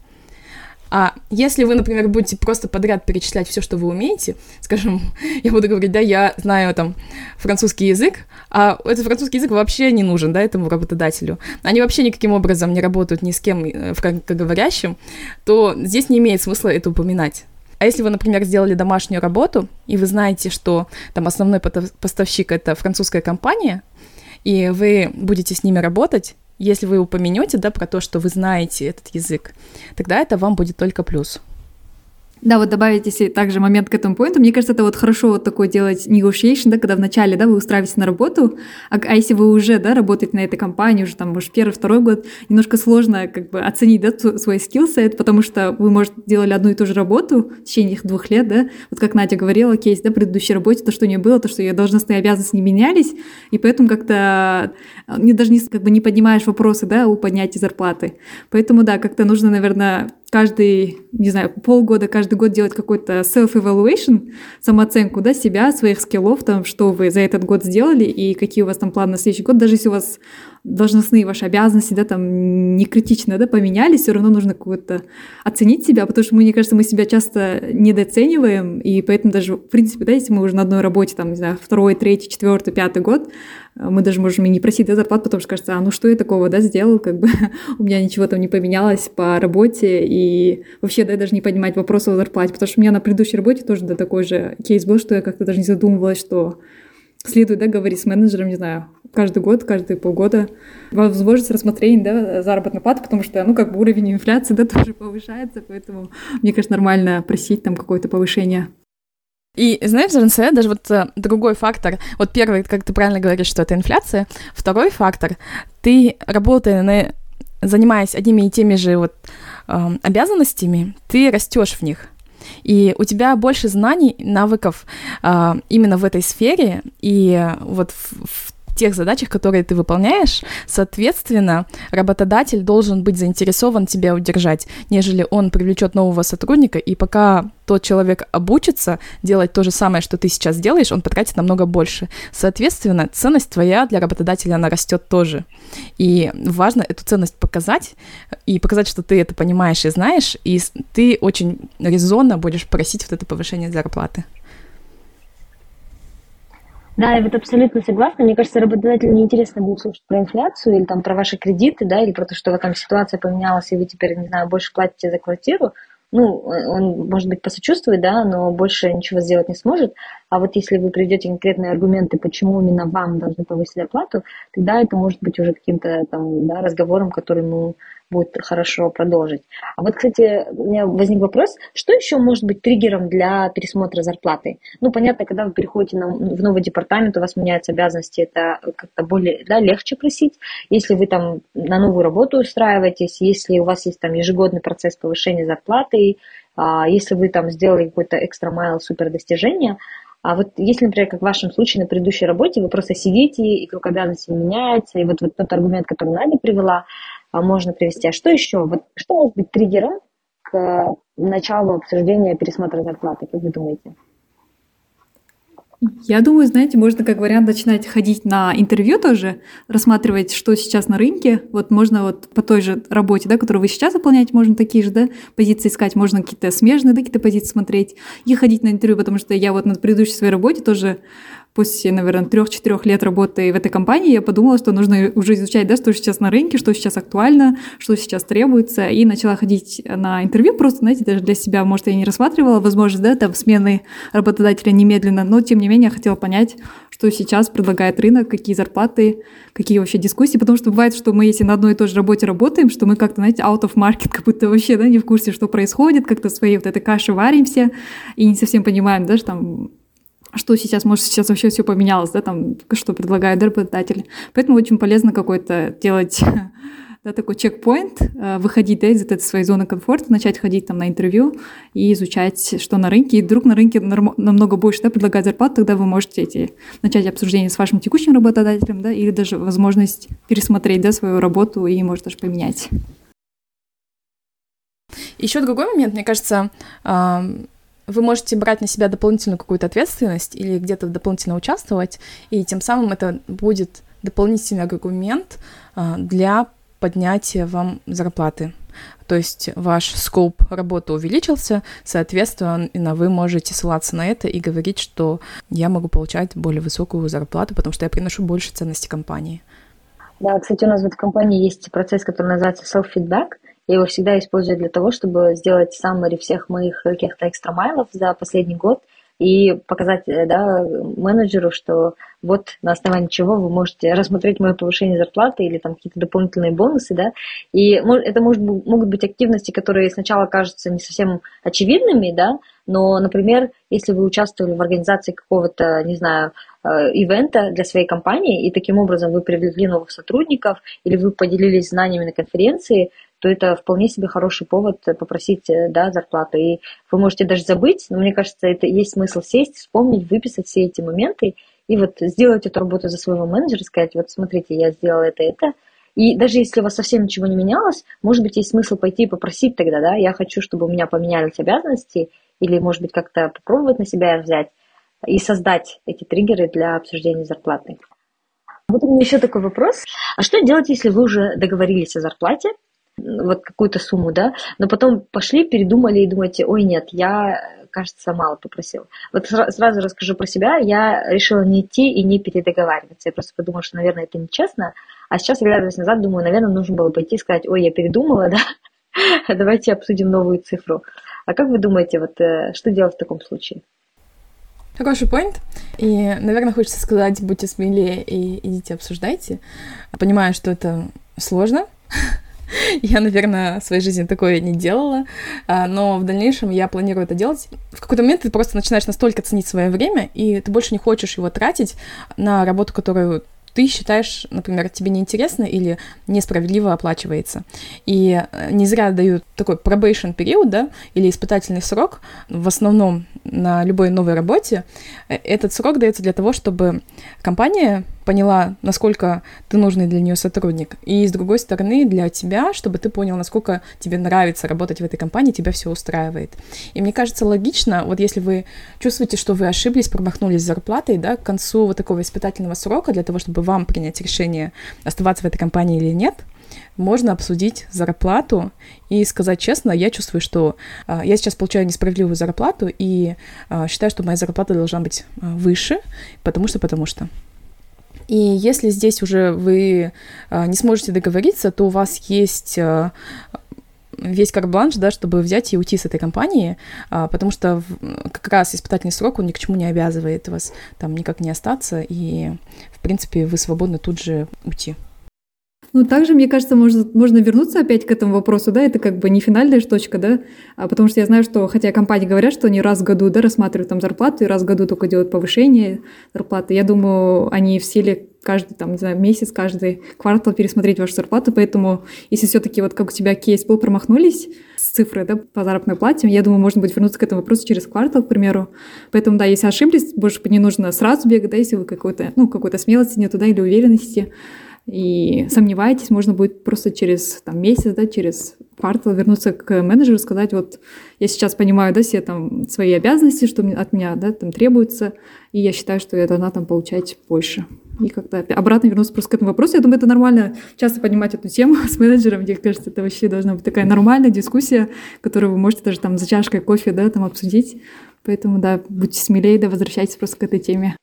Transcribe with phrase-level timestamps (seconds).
[0.90, 5.00] А если вы, например, будете просто подряд перечислять все, что вы умеете, скажем,
[5.42, 6.94] я буду говорить, да, я знаю там
[7.38, 8.20] французский язык,
[8.50, 11.38] а этот французский язык вообще не нужен, да, этому работодателю.
[11.62, 14.96] Они вообще никаким образом не работают ни с кем э, франкоговорящим,
[15.44, 17.46] то здесь не имеет смысла это упоминать.
[17.78, 22.74] А если вы, например, сделали домашнюю работу, и вы знаете, что там основной поставщик это
[22.74, 23.82] французская компания,
[24.44, 28.86] и вы будете с ними работать, если вы упомянете, да, про то, что вы знаете
[28.86, 29.54] этот язык,
[29.94, 31.40] тогда это вам будет только плюс.
[32.42, 35.44] Да, вот добавить, если также момент к этому поинту, мне кажется, это вот хорошо вот
[35.44, 38.58] такое делать negotiation, да, когда вначале, да, вы устраиваетесь на работу,
[38.90, 42.00] а, а если вы уже, да, работаете на этой компании, уже там, может, первый, второй
[42.00, 46.68] год, немножко сложно как бы оценить, да, свой скиллсет, потому что вы, может, делали одну
[46.68, 50.02] и ту же работу в течение их двух лет, да, вот как Надя говорила, кейс,
[50.02, 53.14] да, предыдущей работе, то, что у нее было, то, что ее должностные обязанности не менялись,
[53.50, 54.72] и поэтому как-то
[55.06, 58.18] а, не, даже не, как бы не поднимаешь вопросы, да, о поднятии зарплаты.
[58.50, 65.20] Поэтому, да, как-то нужно, наверное, каждый, не знаю, полгода, каждый год делать какой-то self-evaluation, самооценку,
[65.20, 68.78] да, себя, своих скиллов, там, что вы за этот год сделали и какие у вас
[68.78, 70.18] там планы на следующий год, даже если у вас
[70.66, 75.02] должностные ваши обязанности, да, там не критично, да, поменялись, все равно нужно какое-то
[75.44, 80.04] оценить себя, потому что, мне кажется, мы себя часто недооцениваем, и поэтому даже, в принципе,
[80.04, 83.30] да, если мы уже на одной работе, там, не знаю, второй, третий, четвертый, пятый год,
[83.76, 86.16] мы даже можем и не просить да, зарплату, потому что кажется, а ну что я
[86.16, 87.28] такого, да, сделал, как бы
[87.78, 92.08] у меня ничего там не поменялось по работе, и вообще, да, даже не понимать вопрос
[92.08, 94.98] о зарплате, потому что у меня на предыдущей работе тоже, да, такой же кейс был,
[94.98, 96.58] что я как-то даже не задумывалась, что
[97.24, 100.48] следует, да, говорить с менеджером, не знаю, каждый год, каждые полгода
[100.92, 105.62] возможность рассмотрения да, заработной платы, потому что, ну, как бы уровень инфляции, да, тоже повышается,
[105.66, 106.10] поэтому
[106.42, 108.68] мне кажется, нормально просить там какое-то повышение.
[109.56, 113.62] И знаешь, РНС даже вот э, другой фактор, вот первый, как ты правильно говоришь, что
[113.62, 115.38] это инфляция, второй фактор,
[115.80, 117.14] ты работая на,
[117.62, 119.14] занимаясь одними и теми же вот
[119.66, 122.08] э, обязанностями, ты растешь в них.
[122.64, 124.84] И у тебя больше знаний, навыков
[125.22, 131.66] э, именно в этой сфере, и вот в, в тех задачах, которые ты выполняешь, соответственно,
[131.90, 138.22] работодатель должен быть заинтересован тебя удержать, нежели он привлечет нового сотрудника, и пока тот человек
[138.30, 142.08] обучится делать то же самое, что ты сейчас делаешь, он потратит намного больше.
[142.32, 145.44] Соответственно, ценность твоя для работодателя, она растет тоже.
[145.98, 147.94] И важно эту ценность показать,
[148.46, 150.60] и показать, что ты это понимаешь и знаешь, и
[150.92, 154.24] ты очень резонно будешь просить вот это повышение зарплаты.
[156.96, 158.24] Да, я вот абсолютно согласна.
[158.24, 162.12] Мне кажется, работодателю неинтересно будет слушать про инфляцию или там про ваши кредиты, да, или
[162.12, 165.72] про то, что там ситуация поменялась, и вы теперь, не знаю, больше платите за квартиру.
[166.12, 169.92] Ну, он, может быть, посочувствует, да, но больше ничего сделать не сможет.
[170.30, 174.22] А вот если вы приведете конкретные аргументы, почему именно вам должны повысить оплату,
[174.54, 177.74] тогда это может быть уже каким-то там, да, разговором, который ему
[178.10, 179.42] будет хорошо продолжить.
[179.76, 184.58] А вот, кстати, у меня возник вопрос, что еще может быть триггером для пересмотра зарплаты?
[184.80, 189.04] Ну, понятно, когда вы переходите на, в новый департамент, у вас меняются обязанности, это как-то
[189.04, 190.34] более, да, легче просить.
[190.70, 195.46] Если вы там на новую работу устраиваетесь, если у вас есть там ежегодный процесс повышения
[195.46, 196.16] зарплаты,
[196.54, 199.78] а, если вы там сделали какой-то экстра майл супер достижение,
[200.22, 203.66] а вот если, например, как в вашем случае на предыдущей работе, вы просто сидите, и
[203.68, 206.84] круг обязанностей меняется, и вот, вот тот аргумент, который Надя привела,
[207.42, 208.08] можно привести.
[208.08, 208.64] А что еще?
[208.64, 210.00] Вот что может быть триггером
[210.42, 213.94] к началу обсуждения пересмотра зарплаты, как вы думаете?
[216.04, 220.96] Я думаю, знаете, можно как вариант начинать ходить на интервью тоже, рассматривать, что сейчас на
[220.96, 221.42] рынке.
[221.52, 224.90] Вот можно вот по той же работе, да, которую вы сейчас выполняете, можно такие же
[224.90, 229.18] да, позиции искать, можно какие-то смежные да, какие-то позиции смотреть и ходить на интервью, потому
[229.18, 230.98] что я вот на предыдущей своей работе тоже
[231.56, 235.76] после, наверное, трех-четырех лет работы в этой компании я подумала, что нужно уже изучать, да,
[235.76, 240.54] что сейчас на рынке, что сейчас актуально, что сейчас требуется, и начала ходить на интервью
[240.54, 243.80] просто, знаете, даже для себя, может, я не рассматривала возможность, да, там, смены
[244.12, 246.56] работодателя немедленно, но, тем не менее, я хотела понять,
[246.90, 249.22] что сейчас предлагает рынок, какие зарплаты,
[249.54, 252.26] какие вообще дискуссии, потому что бывает, что мы, если на одной и той же работе
[252.26, 255.32] работаем, что мы как-то, знаете, out of market, как будто вообще, да, не в курсе,
[255.32, 257.70] что происходит, как-то своей вот этой каши варимся
[258.16, 259.70] и не совсем понимаем, да, что там
[260.36, 264.06] что сейчас, может, сейчас вообще все поменялось, да, там, что предлагает работодатель.
[264.32, 266.20] Поэтому очень полезно какой-то делать
[267.04, 270.88] да, такой чекпоинт, э, выходить да, из этой своей зоны комфорта, начать ходить там на
[270.88, 271.36] интервью
[271.72, 273.18] и изучать, что на рынке.
[273.18, 277.48] И вдруг на рынке намного больше да, предлагает зарплату, тогда вы можете эти, начать обсуждение
[277.48, 282.18] с вашим текущим работодателем, да, или даже возможность пересмотреть да, свою работу и, может, даже
[282.18, 282.68] поменять.
[285.18, 286.50] Еще другой момент, мне кажется,
[287.86, 292.92] вы можете брать на себя дополнительную какую-то ответственность или где-то дополнительно участвовать, и тем самым
[292.92, 295.38] это будет дополнительный аргумент
[295.74, 296.46] а, для
[296.80, 298.52] поднятия вам зарплаты.
[299.06, 305.20] То есть ваш скоп работы увеличился, соответственно, вы можете ссылаться на это и говорить, что
[305.48, 309.42] я могу получать более высокую зарплату, потому что я приношу больше ценности компании.
[310.18, 313.34] Да, кстати, у нас в этой компании есть процесс, который называется self-feedback.
[313.68, 318.54] Я его всегда использую для того, чтобы сделать саммари всех моих каких-то экстрамайлов за последний
[318.54, 318.80] год
[319.18, 320.62] и показать э, да,
[320.96, 326.00] менеджеру, что вот на основании чего вы можете рассмотреть мое повышение зарплаты или там какие-то
[326.00, 327.12] дополнительные бонусы, да,
[327.52, 333.50] и это может, могут быть активности, которые сначала кажутся не совсем очевидными, да, но, например,
[333.70, 336.32] если вы участвовали в организации какого-то, не знаю,
[336.64, 341.70] э, ивента для своей компании, и таким образом вы привлекли новых сотрудников, или вы поделились
[341.70, 342.90] знаниями на конференции,
[343.26, 346.38] то это вполне себе хороший повод попросить э, да, зарплату.
[346.38, 346.60] И
[346.92, 350.80] вы можете даже забыть, но мне кажется, это есть смысл сесть, вспомнить, выписать все эти
[350.80, 351.34] моменты
[351.66, 355.52] и вот сделать эту работу за своего менеджера, сказать, вот смотрите, я сделала это, это.
[355.96, 359.08] И даже если у вас совсем ничего не менялось, может быть, есть смысл пойти и
[359.08, 363.80] попросить тогда, да, я хочу, чтобы у меня поменялись обязанности, или, может быть, как-то попробовать
[363.80, 364.50] на себя взять
[365.04, 367.78] и создать эти триггеры для обсуждения зарплаты.
[368.68, 369.84] Вот у меня еще такой вопрос.
[370.16, 372.50] А что делать, если вы уже договорились о зарплате,
[372.98, 378.36] вот какую-то сумму, да, но потом пошли, передумали и думаете, ой, нет, я, кажется, мало
[378.36, 378.86] попросил.
[379.12, 380.56] Вот сразу расскажу про себя.
[380.56, 383.08] Я решила не идти и не передоговариваться.
[383.08, 384.72] Я просто подумала, что, наверное, это нечестно.
[385.08, 388.38] А сейчас, оглядываясь назад, думаю, наверное, нужно было пойти и сказать, ой, я передумала, да,
[389.34, 390.82] давайте обсудим новую цифру.
[391.26, 393.62] А как вы думаете, вот э, что делать в таком случае?
[394.78, 395.40] Хороший поинт.
[395.78, 399.40] И, наверное, хочется сказать, будьте смелее и идите обсуждайте.
[399.98, 400.84] Понимаю, что это
[401.18, 401.66] сложно.
[402.82, 405.04] Я, наверное, своей жизни такое не делала,
[405.46, 407.48] а, но в дальнейшем я планирую это делать.
[407.72, 411.16] В какой-то момент ты просто начинаешь настолько ценить свое время, и ты больше не хочешь
[411.16, 411.74] его тратить
[412.16, 413.24] на работу, которую
[413.56, 417.42] ты считаешь, например, тебе неинтересно или несправедливо оплачивается.
[417.86, 423.64] И э, не зря дают такой probation период, да, или испытательный срок, в основном на
[423.64, 424.64] любой новой работе.
[425.08, 426.82] Э, этот срок дается для того, чтобы
[427.22, 430.76] компания поняла, насколько ты нужный для нее сотрудник.
[430.84, 434.96] И с другой стороны, для тебя, чтобы ты понял, насколько тебе нравится работать в этой
[434.96, 436.32] компании, тебя все устраивает.
[436.72, 438.46] И мне кажется логично, вот если вы
[438.78, 443.02] чувствуете, что вы ошиблись, промахнулись с зарплатой, да, к концу вот такого испытательного срока, для
[443.02, 444.52] того, чтобы вам принять решение,
[444.84, 446.14] оставаться в этой компании или нет,
[446.76, 448.52] можно обсудить зарплату
[448.88, 453.16] и сказать честно, я чувствую, что э, я сейчас получаю несправедливую зарплату и
[453.50, 455.80] э, считаю, что моя зарплата должна быть э, выше,
[456.22, 457.08] потому что, потому что.
[458.08, 459.92] И если здесь уже вы
[460.30, 462.92] а, не сможете договориться, то у вас есть а,
[463.98, 466.56] весь карт-бланш, да, чтобы взять и уйти с этой компании,
[466.90, 467.62] а, потому что
[468.12, 471.80] как раз испытательный срок, он ни к чему не обязывает вас там никак не остаться,
[471.80, 472.32] и,
[472.72, 474.76] в принципе, вы свободны тут же уйти.
[475.76, 479.10] Ну, также, мне кажется, можно, можно вернуться опять к этому вопросу, да, это как бы
[479.10, 480.20] не финальная точка, да,
[480.56, 483.20] а потому что я знаю, что, хотя компании говорят, что они раз в году, да,
[483.20, 485.82] рассматривают там зарплату, и раз в году только делают повышение
[486.14, 490.94] зарплаты, я думаю, они в силе каждый, там, не знаю, месяц, каждый квартал пересмотреть вашу
[490.94, 495.44] зарплату, поэтому если все-таки вот как у тебя кейс был, промахнулись с цифрой, да, по
[495.44, 498.48] заработной плате, я думаю, можно будет вернуться к этому вопросу через квартал, к примеру.
[498.92, 502.56] Поэтому, да, если ошиблись, больше не нужно сразу бегать, да, если вы какой-то, ну, какой-то
[502.56, 504.10] смелости нету, да, или уверенности,
[504.66, 510.32] и сомневаетесь, можно будет просто через там, месяц, да, через квартал вернуться к менеджеру, сказать,
[510.32, 510.58] вот
[510.98, 514.94] я сейчас понимаю, да, все там свои обязанности, что от меня, да, там требуется,
[515.30, 517.46] и я считаю, что я должна там получать больше.
[517.78, 519.56] И как-то обратно вернуться просто к этому вопросу.
[519.56, 522.22] Я думаю, это нормально часто поднимать эту тему с менеджером.
[522.22, 524.68] Мне кажется, это вообще должна быть такая нормальная дискуссия,
[525.00, 527.60] которую вы можете даже там за чашкой кофе, да, там обсудить.
[528.02, 530.76] Поэтому, да, будьте смелее, да, возвращайтесь просто к этой теме.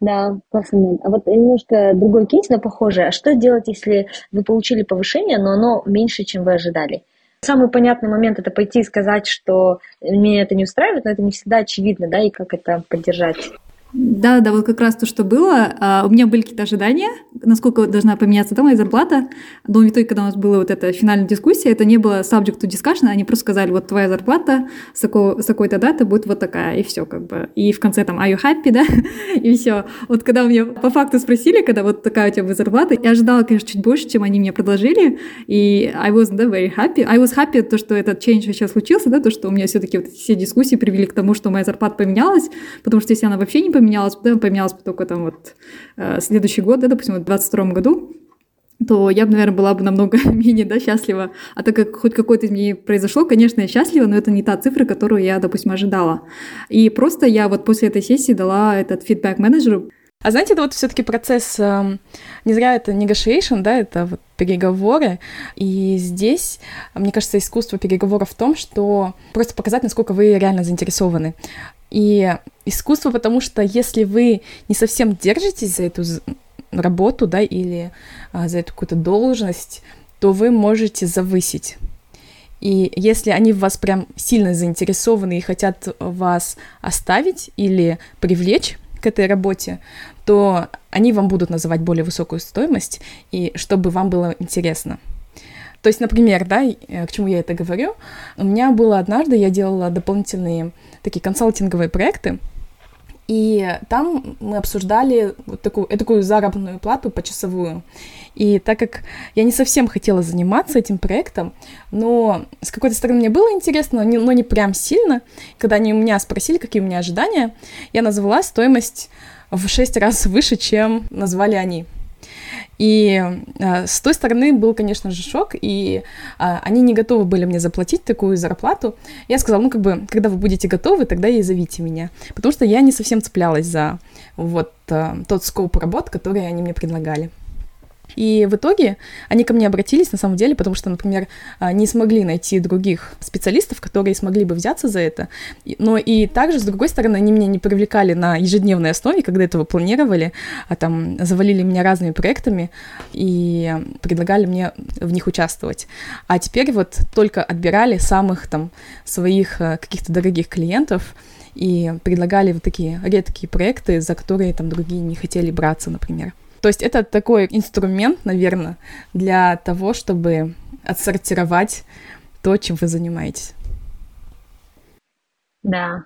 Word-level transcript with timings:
Да, 0.00 0.38
классный 0.50 0.80
момент. 0.80 1.00
А 1.04 1.10
вот 1.10 1.26
немножко 1.26 1.92
другой 1.94 2.26
кейс, 2.26 2.48
но 2.48 2.58
похожий. 2.58 3.08
А 3.08 3.12
что 3.12 3.34
делать, 3.34 3.66
если 3.66 4.08
вы 4.30 4.44
получили 4.44 4.82
повышение, 4.82 5.38
но 5.38 5.52
оно 5.52 5.82
меньше, 5.86 6.24
чем 6.24 6.44
вы 6.44 6.54
ожидали? 6.54 7.02
Самый 7.40 7.68
понятный 7.68 8.08
момент– 8.08 8.38
это 8.40 8.50
пойти 8.50 8.80
и 8.80 8.84
сказать, 8.84 9.26
что 9.26 9.78
меня 10.00 10.42
это 10.42 10.54
не 10.54 10.64
устраивает, 10.64 11.04
но 11.04 11.12
это 11.12 11.22
не 11.22 11.30
всегда 11.30 11.58
очевидно, 11.58 12.08
да, 12.08 12.20
и 12.20 12.30
как 12.30 12.52
это 12.52 12.82
поддержать. 12.88 13.50
Да, 13.94 14.40
да, 14.40 14.52
вот 14.52 14.66
как 14.66 14.80
раз 14.80 14.96
то, 14.96 15.06
что 15.06 15.24
было. 15.24 15.74
А, 15.80 16.04
у 16.06 16.10
меня 16.10 16.26
были 16.26 16.42
какие-то 16.42 16.64
ожидания, 16.64 17.08
насколько 17.42 17.86
должна 17.86 18.16
поменяться 18.16 18.54
да, 18.54 18.62
моя 18.62 18.76
зарплата. 18.76 19.28
Но 19.66 19.80
в 19.80 19.88
итоге, 19.88 20.04
когда 20.04 20.22
у 20.22 20.26
нас 20.26 20.36
была 20.36 20.58
вот 20.58 20.70
эта 20.70 20.92
финальная 20.92 21.26
дискуссия, 21.26 21.70
это 21.70 21.86
не 21.86 21.96
было 21.96 22.20
subject 22.20 22.60
to 22.60 22.68
discussion, 22.68 23.08
они 23.08 23.24
просто 23.24 23.44
сказали, 23.44 23.70
вот 23.70 23.86
твоя 23.86 24.08
зарплата 24.10 24.68
с, 24.92 25.00
такого, 25.00 25.40
с 25.40 25.46
такой-то 25.46 25.78
даты 25.78 26.04
будет 26.04 26.26
вот 26.26 26.38
такая, 26.38 26.76
и 26.76 26.82
все 26.82 27.06
как 27.06 27.26
бы. 27.26 27.48
И 27.54 27.72
в 27.72 27.80
конце 27.80 28.04
там, 28.04 28.20
are 28.20 28.30
you 28.30 28.38
happy, 28.38 28.70
да? 28.72 28.84
и 29.34 29.56
все. 29.56 29.86
Вот 30.08 30.22
когда 30.22 30.44
у 30.44 30.48
меня 30.48 30.66
по 30.66 30.90
факту 30.90 31.18
спросили, 31.18 31.62
когда 31.62 31.82
вот 31.82 32.02
такая 32.02 32.30
у 32.30 32.32
тебя 32.32 32.44
будет 32.44 32.58
зарплата, 32.58 32.94
я 33.02 33.12
ожидала, 33.12 33.42
конечно, 33.42 33.68
чуть 33.68 33.82
больше, 33.82 34.06
чем 34.06 34.22
они 34.22 34.38
мне 34.38 34.52
предложили, 34.52 35.18
и 35.46 35.90
I 35.96 36.10
wasn't 36.10 36.36
да, 36.36 36.44
very 36.44 36.70
happy. 36.74 37.06
I 37.08 37.18
was 37.18 37.34
happy, 37.34 37.62
то, 37.62 37.78
что 37.78 37.94
этот 37.94 38.26
change 38.26 38.42
сейчас 38.42 38.72
случился, 38.72 39.08
да, 39.08 39.20
то, 39.20 39.30
что 39.30 39.48
у 39.48 39.50
меня 39.50 39.66
все-таки 39.66 39.96
вот 39.96 40.08
все 40.08 40.34
дискуссии 40.34 40.76
привели 40.76 41.06
к 41.06 41.14
тому, 41.14 41.32
что 41.32 41.48
моя 41.48 41.64
зарплата 41.64 41.96
поменялась, 41.96 42.50
потому 42.84 43.00
что 43.00 43.14
если 43.14 43.24
она 43.24 43.38
вообще 43.38 43.62
не 43.62 43.70
поменялась, 43.78 44.16
да, 44.22 44.36
поменялась 44.36 44.72
бы 44.72 44.80
только 44.82 45.06
там 45.06 45.24
вот 45.24 45.54
э, 45.96 46.20
следующий 46.20 46.62
год, 46.62 46.80
да, 46.80 46.88
допустим, 46.88 47.14
в 47.14 47.24
22 47.24 47.64
году, 47.66 48.12
то 48.86 49.10
я 49.10 49.26
бы, 49.26 49.32
наверное, 49.32 49.56
была 49.56 49.74
бы 49.74 49.82
намного 49.82 50.18
менее 50.32 50.64
да, 50.64 50.78
счастлива. 50.80 51.30
А 51.54 51.62
так 51.62 51.76
как 51.76 51.96
хоть 51.96 52.14
какое-то 52.14 52.46
изменение 52.46 52.74
произошло, 52.74 53.24
конечно, 53.24 53.60
я 53.60 53.68
счастлива, 53.68 54.06
но 54.06 54.16
это 54.16 54.30
не 54.30 54.42
та 54.42 54.56
цифра, 54.56 54.84
которую 54.84 55.22
я, 55.22 55.38
допустим, 55.38 55.72
ожидала. 55.72 56.22
И 56.68 56.90
просто 56.90 57.26
я 57.26 57.48
вот 57.48 57.64
после 57.64 57.88
этой 57.88 58.02
сессии 58.02 58.32
дала 58.32 58.76
этот 58.76 59.02
фидбэк 59.02 59.38
менеджеру. 59.38 59.90
А 60.20 60.32
знаете, 60.32 60.54
это 60.54 60.62
вот 60.62 60.74
все-таки 60.74 61.04
процесс, 61.04 61.60
э, 61.60 61.98
не 62.44 62.52
зря 62.52 62.74
это 62.74 62.90
negotiation, 62.90 63.60
да, 63.60 63.78
это 63.78 64.06
вот 64.06 64.20
переговоры. 64.36 65.20
И 65.54 65.96
здесь, 65.96 66.58
мне 66.94 67.12
кажется, 67.12 67.38
искусство 67.38 67.78
переговоров 67.78 68.30
в 68.30 68.34
том, 68.34 68.56
что 68.56 69.14
просто 69.32 69.54
показать, 69.54 69.84
насколько 69.84 70.12
вы 70.12 70.36
реально 70.36 70.64
заинтересованы. 70.64 71.34
И 71.90 72.36
искусство, 72.64 73.10
потому 73.10 73.40
что 73.40 73.62
если 73.62 74.04
вы 74.04 74.42
не 74.68 74.74
совсем 74.74 75.16
держитесь 75.16 75.76
за 75.76 75.84
эту 75.84 76.02
работу, 76.70 77.26
да, 77.26 77.40
или 77.40 77.90
а, 78.32 78.48
за 78.48 78.58
эту 78.58 78.72
какую-то 78.72 78.96
должность, 78.96 79.82
то 80.20 80.32
вы 80.32 80.50
можете 80.50 81.06
завысить. 81.06 81.78
И 82.60 82.92
если 82.96 83.30
они 83.30 83.52
в 83.52 83.60
вас 83.60 83.76
прям 83.76 84.06
сильно 84.16 84.52
заинтересованы 84.52 85.38
и 85.38 85.42
хотят 85.42 85.94
вас 86.00 86.56
оставить 86.80 87.50
или 87.56 87.98
привлечь 88.20 88.78
к 89.00 89.06
этой 89.06 89.26
работе, 89.26 89.78
то 90.24 90.68
они 90.90 91.12
вам 91.12 91.28
будут 91.28 91.50
называть 91.50 91.80
более 91.80 92.04
высокую 92.04 92.40
стоимость, 92.40 93.00
и 93.30 93.52
чтобы 93.54 93.90
вам 93.90 94.10
было 94.10 94.34
интересно. 94.40 94.98
То 95.82 95.88
есть, 95.88 96.00
например, 96.00 96.44
да, 96.44 96.64
э, 96.64 97.06
к 97.06 97.12
чему 97.12 97.28
я 97.28 97.40
это 97.40 97.54
говорю, 97.54 97.94
у 98.36 98.44
меня 98.44 98.72
было 98.72 98.98
однажды, 98.98 99.36
я 99.36 99.50
делала 99.50 99.90
дополнительные 99.90 100.72
такие 101.02 101.20
консалтинговые 101.20 101.88
проекты, 101.88 102.38
и 103.28 103.78
там 103.90 104.38
мы 104.40 104.56
обсуждали 104.56 105.34
вот 105.44 105.60
такую, 105.60 105.86
такую 105.86 106.22
заработную 106.22 106.78
плату 106.78 107.10
почасовую. 107.10 107.82
И 108.34 108.58
так 108.58 108.78
как 108.78 109.02
я 109.34 109.44
не 109.44 109.52
совсем 109.52 109.86
хотела 109.86 110.22
заниматься 110.22 110.78
этим 110.78 110.96
проектом, 110.96 111.52
но 111.90 112.46
с 112.62 112.70
какой-то 112.70 112.96
стороны 112.96 113.18
мне 113.18 113.28
было 113.28 113.52
интересно, 113.52 114.02
но 114.02 114.32
не, 114.32 114.42
прям 114.42 114.72
сильно, 114.72 115.20
когда 115.58 115.76
они 115.76 115.92
у 115.92 115.98
меня 115.98 116.18
спросили, 116.18 116.56
какие 116.56 116.80
у 116.80 116.86
меня 116.86 116.98
ожидания, 116.98 117.54
я 117.92 118.00
назвала 118.00 118.42
стоимость 118.42 119.10
в 119.50 119.68
шесть 119.68 119.98
раз 119.98 120.24
выше, 120.24 120.56
чем 120.56 121.06
назвали 121.10 121.54
они. 121.54 121.84
И 122.78 123.22
э, 123.58 123.86
с 123.86 124.00
той 124.00 124.14
стороны 124.14 124.52
был, 124.52 124.74
конечно 124.74 125.10
же, 125.10 125.22
шок, 125.22 125.54
и 125.60 126.02
э, 126.38 126.58
они 126.62 126.82
не 126.82 126.94
готовы 126.94 127.24
были 127.24 127.44
мне 127.44 127.60
заплатить 127.60 128.04
такую 128.04 128.36
зарплату. 128.36 128.94
Я 129.28 129.38
сказала, 129.38 129.62
ну, 129.62 129.70
как 129.70 129.80
бы, 129.80 130.06
когда 130.08 130.28
вы 130.28 130.36
будете 130.36 130.68
готовы, 130.68 131.04
тогда 131.04 131.28
и 131.28 131.42
зовите 131.42 131.82
меня. 131.82 132.10
Потому 132.34 132.52
что 132.52 132.64
я 132.64 132.80
не 132.80 132.92
совсем 132.92 133.20
цеплялась 133.20 133.66
за 133.66 133.98
вот 134.36 134.72
э, 134.88 135.14
тот 135.26 135.44
скоп 135.44 135.76
работ, 135.76 136.10
который 136.10 136.46
они 136.46 136.62
мне 136.62 136.74
предлагали. 136.74 137.30
И 138.16 138.46
в 138.50 138.56
итоге 138.56 138.96
они 139.28 139.44
ко 139.44 139.54
мне 139.54 139.66
обратились, 139.66 140.12
на 140.12 140.18
самом 140.18 140.36
деле, 140.36 140.54
потому 140.54 140.74
что, 140.74 140.90
например, 140.90 141.28
а, 141.58 141.72
не 141.72 141.86
смогли 141.86 142.24
найти 142.24 142.58
других 142.60 143.12
специалистов, 143.20 143.80
которые 143.80 144.14
смогли 144.14 144.44
бы 144.44 144.54
взяться 144.54 144.88
за 144.88 145.00
это. 145.00 145.28
Но 145.78 145.96
и 145.96 146.26
также, 146.26 146.58
с 146.58 146.64
другой 146.64 146.88
стороны, 146.88 147.16
они 147.16 147.32
меня 147.32 147.46
не 147.46 147.58
привлекали 147.58 148.14
на 148.14 148.36
ежедневной 148.36 148.90
основе, 148.90 149.22
когда 149.22 149.44
этого 149.44 149.64
планировали, 149.64 150.32
а 150.68 150.76
там 150.76 151.16
завалили 151.24 151.62
меня 151.62 151.82
разными 151.82 152.12
проектами 152.12 152.70
и 153.12 153.74
предлагали 154.00 154.46
мне 154.46 154.72
в 155.00 155.12
них 155.12 155.26
участвовать. 155.26 155.86
А 156.26 156.38
теперь 156.38 156.72
вот 156.72 156.98
только 157.14 157.42
отбирали 157.42 157.98
самых 157.98 158.48
там 158.48 158.70
своих 159.04 159.60
э, 159.60 159.76
каких-то 159.78 160.12
дорогих 160.12 160.48
клиентов, 160.48 161.14
и 161.54 161.92
предлагали 162.04 162.52
вот 162.52 162.62
такие 162.62 163.00
редкие 163.04 163.48
проекты, 163.48 164.00
за 164.00 164.14
которые 164.14 164.54
там 164.54 164.68
другие 164.68 165.00
не 165.00 165.16
хотели 165.16 165.50
браться, 165.50 165.90
например. 165.90 166.32
То 166.60 166.68
есть 166.68 166.82
это 166.82 167.02
такой 167.04 167.46
инструмент, 167.50 168.24
наверное, 168.24 168.76
для 169.14 169.56
того, 169.56 169.92
чтобы 169.92 170.54
отсортировать 170.84 171.84
то, 172.42 172.56
чем 172.56 172.76
вы 172.76 172.86
занимаетесь. 172.88 173.54
Да. 175.62 176.04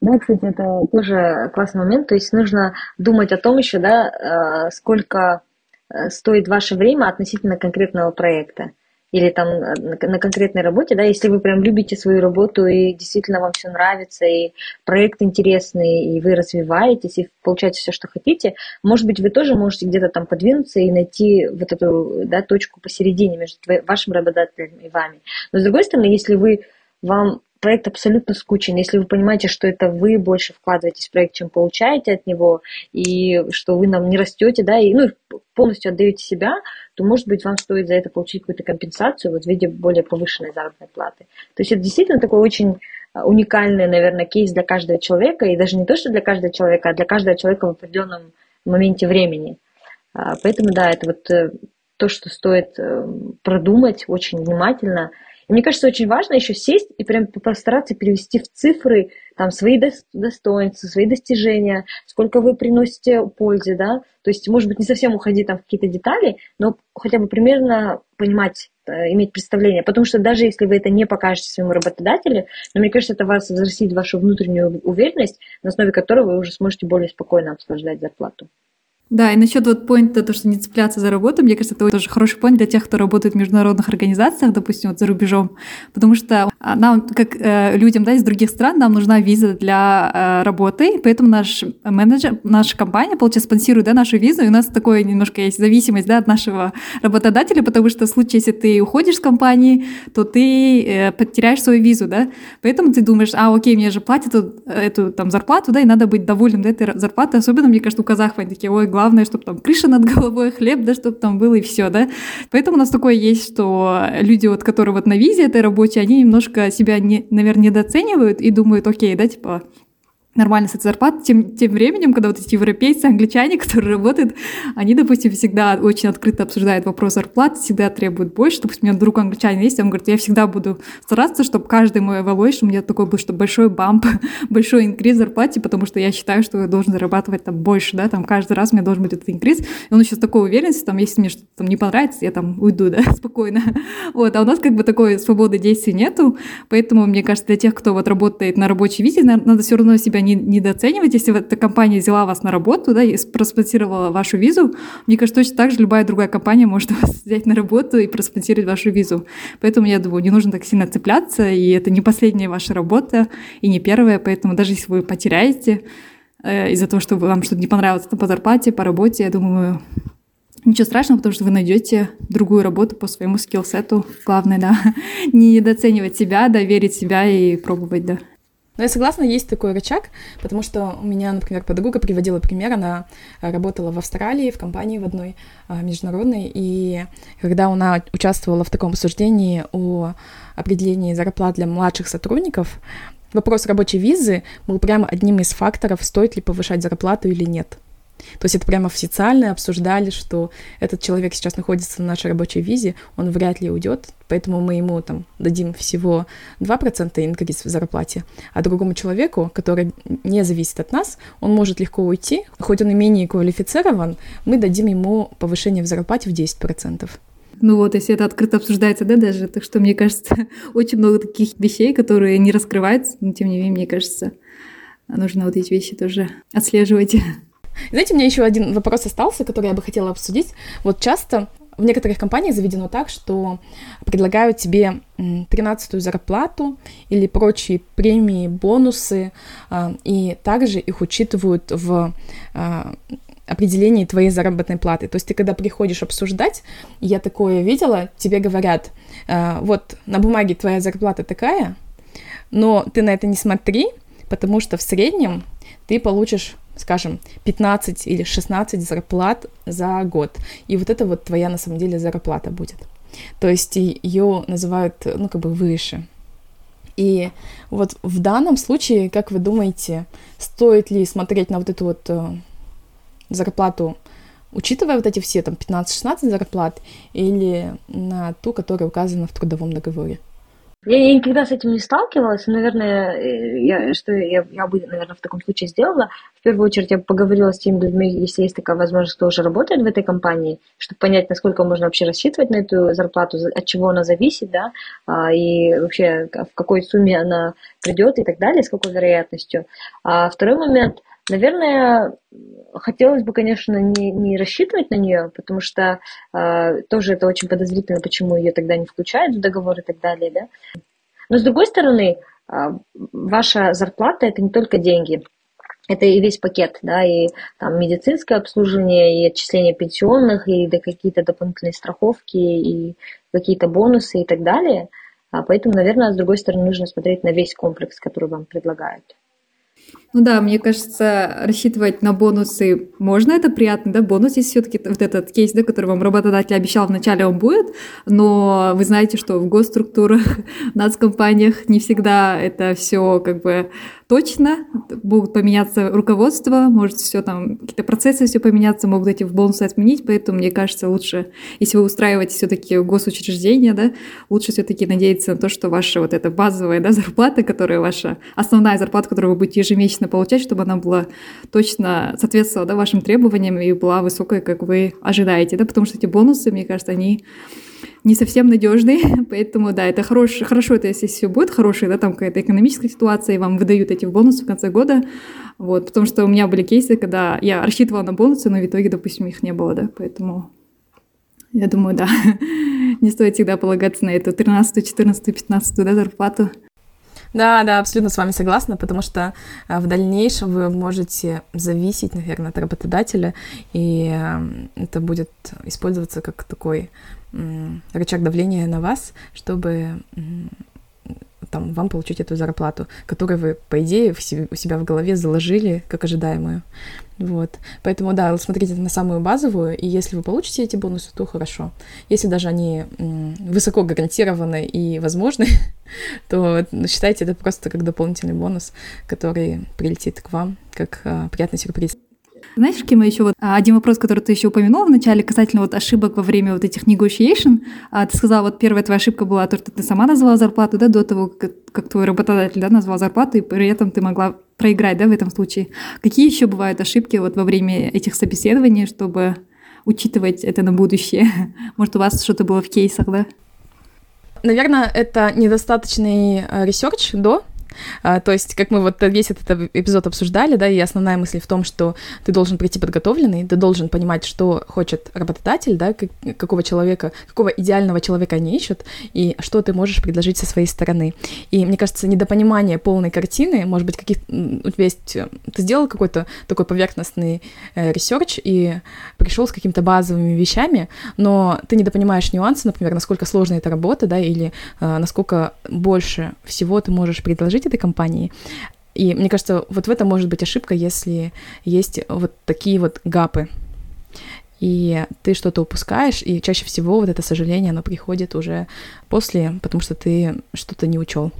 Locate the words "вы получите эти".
410.16-410.76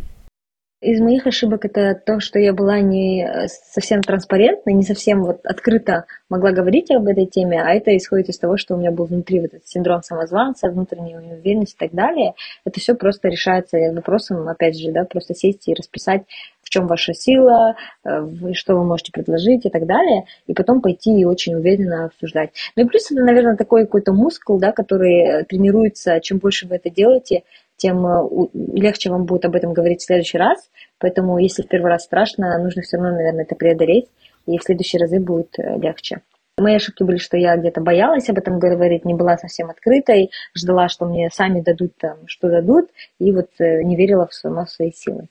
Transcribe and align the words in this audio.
Из 0.80 1.00
моих 1.00 1.26
ошибок 1.26 1.64
это 1.64 1.96
то, 1.96 2.20
что 2.20 2.38
я 2.38 2.52
была 2.52 2.78
не 2.78 3.24
э, 3.24 3.48
совсем 3.48 4.00
транспарентна, 4.00 4.70
не 4.70 4.84
совсем 4.84 5.24
вот 5.24 5.44
открыто 5.44 6.04
могла 6.28 6.52
говорить 6.52 6.92
об 6.92 7.08
этой 7.08 7.26
теме, 7.26 7.60
а 7.60 7.74
это 7.74 7.96
исходит 7.96 8.28
из 8.28 8.38
того, 8.38 8.56
что 8.56 8.76
у 8.76 8.78
меня 8.78 8.92
был 8.92 9.06
внутри 9.06 9.40
вот 9.40 9.54
этот 9.54 9.66
синдром 9.66 10.04
самозванца, 10.04 10.70
внутренняя 10.70 11.20
неуверенность 11.20 11.74
и 11.74 11.78
так 11.78 11.90
далее. 11.90 12.34
Это 12.64 12.78
все 12.78 12.94
просто 12.94 13.26
решается 13.26 13.76
вопросом, 13.92 14.48
опять 14.48 14.78
же, 14.78 14.92
да, 14.92 15.04
просто 15.04 15.34
сесть 15.34 15.66
и 15.66 15.74
расписать, 15.74 16.22
в 16.62 16.70
чем 16.70 16.86
ваша 16.86 17.12
сила, 17.12 17.74
э, 18.04 18.28
что 18.52 18.76
вы 18.76 18.84
можете 18.84 19.10
предложить 19.10 19.66
и 19.66 19.70
так 19.70 19.84
далее, 19.84 20.26
и 20.46 20.54
потом 20.54 20.80
пойти 20.80 21.18
и 21.18 21.24
очень 21.24 21.56
уверенно 21.56 22.04
обсуждать. 22.04 22.50
Ну 22.76 22.84
и 22.84 22.86
плюс 22.86 23.10
это, 23.10 23.24
наверное, 23.24 23.56
такой 23.56 23.84
какой-то 23.84 24.12
мускул, 24.12 24.60
да, 24.60 24.70
который 24.70 25.40
э, 25.40 25.44
тренируется, 25.44 26.20
чем 26.20 26.38
больше 26.38 26.68
вы 26.68 26.76
это 26.76 26.88
делаете, 26.88 27.42
тем 27.78 28.06
э, 28.06 28.48
легче 28.74 29.10
вам 29.10 29.24
будет 29.24 29.46
об 29.46 29.56
этом 29.56 29.72
говорить 29.72 30.02
в 30.02 30.04
следующий 30.04 30.36
раз. 30.36 30.70
Поэтому, 30.98 31.38
если 31.38 31.62
в 31.62 31.68
первый 31.68 31.90
раз 31.90 32.04
страшно, 32.04 32.58
нужно 32.58 32.82
все 32.82 32.98
равно, 32.98 33.12
наверное, 33.12 33.44
это 33.44 33.54
преодолеть, 33.54 34.06
и 34.46 34.58
в 34.58 34.62
следующие 34.62 35.00
разы 35.00 35.18
будет 35.18 35.58
э, 35.58 35.78
легче. 35.78 36.20
Мои 36.58 36.74
ошибки 36.74 37.04
были, 37.04 37.18
что 37.18 37.36
я 37.36 37.56
где-то 37.56 37.80
боялась 37.80 38.28
об 38.28 38.38
этом 38.38 38.58
говорить, 38.58 39.04
не 39.04 39.14
была 39.14 39.38
совсем 39.38 39.70
открытой, 39.70 40.30
ждала, 40.54 40.88
что 40.88 41.06
мне 41.06 41.30
сами 41.32 41.60
дадут 41.60 41.96
там, 41.96 42.18
что 42.26 42.50
дадут, 42.50 42.90
и 43.20 43.32
вот 43.32 43.48
э, 43.60 43.82
не 43.84 43.96
верила 43.96 44.26
в 44.26 44.34
сама 44.34 44.66
свои 44.66 44.90
силы. 44.90 45.28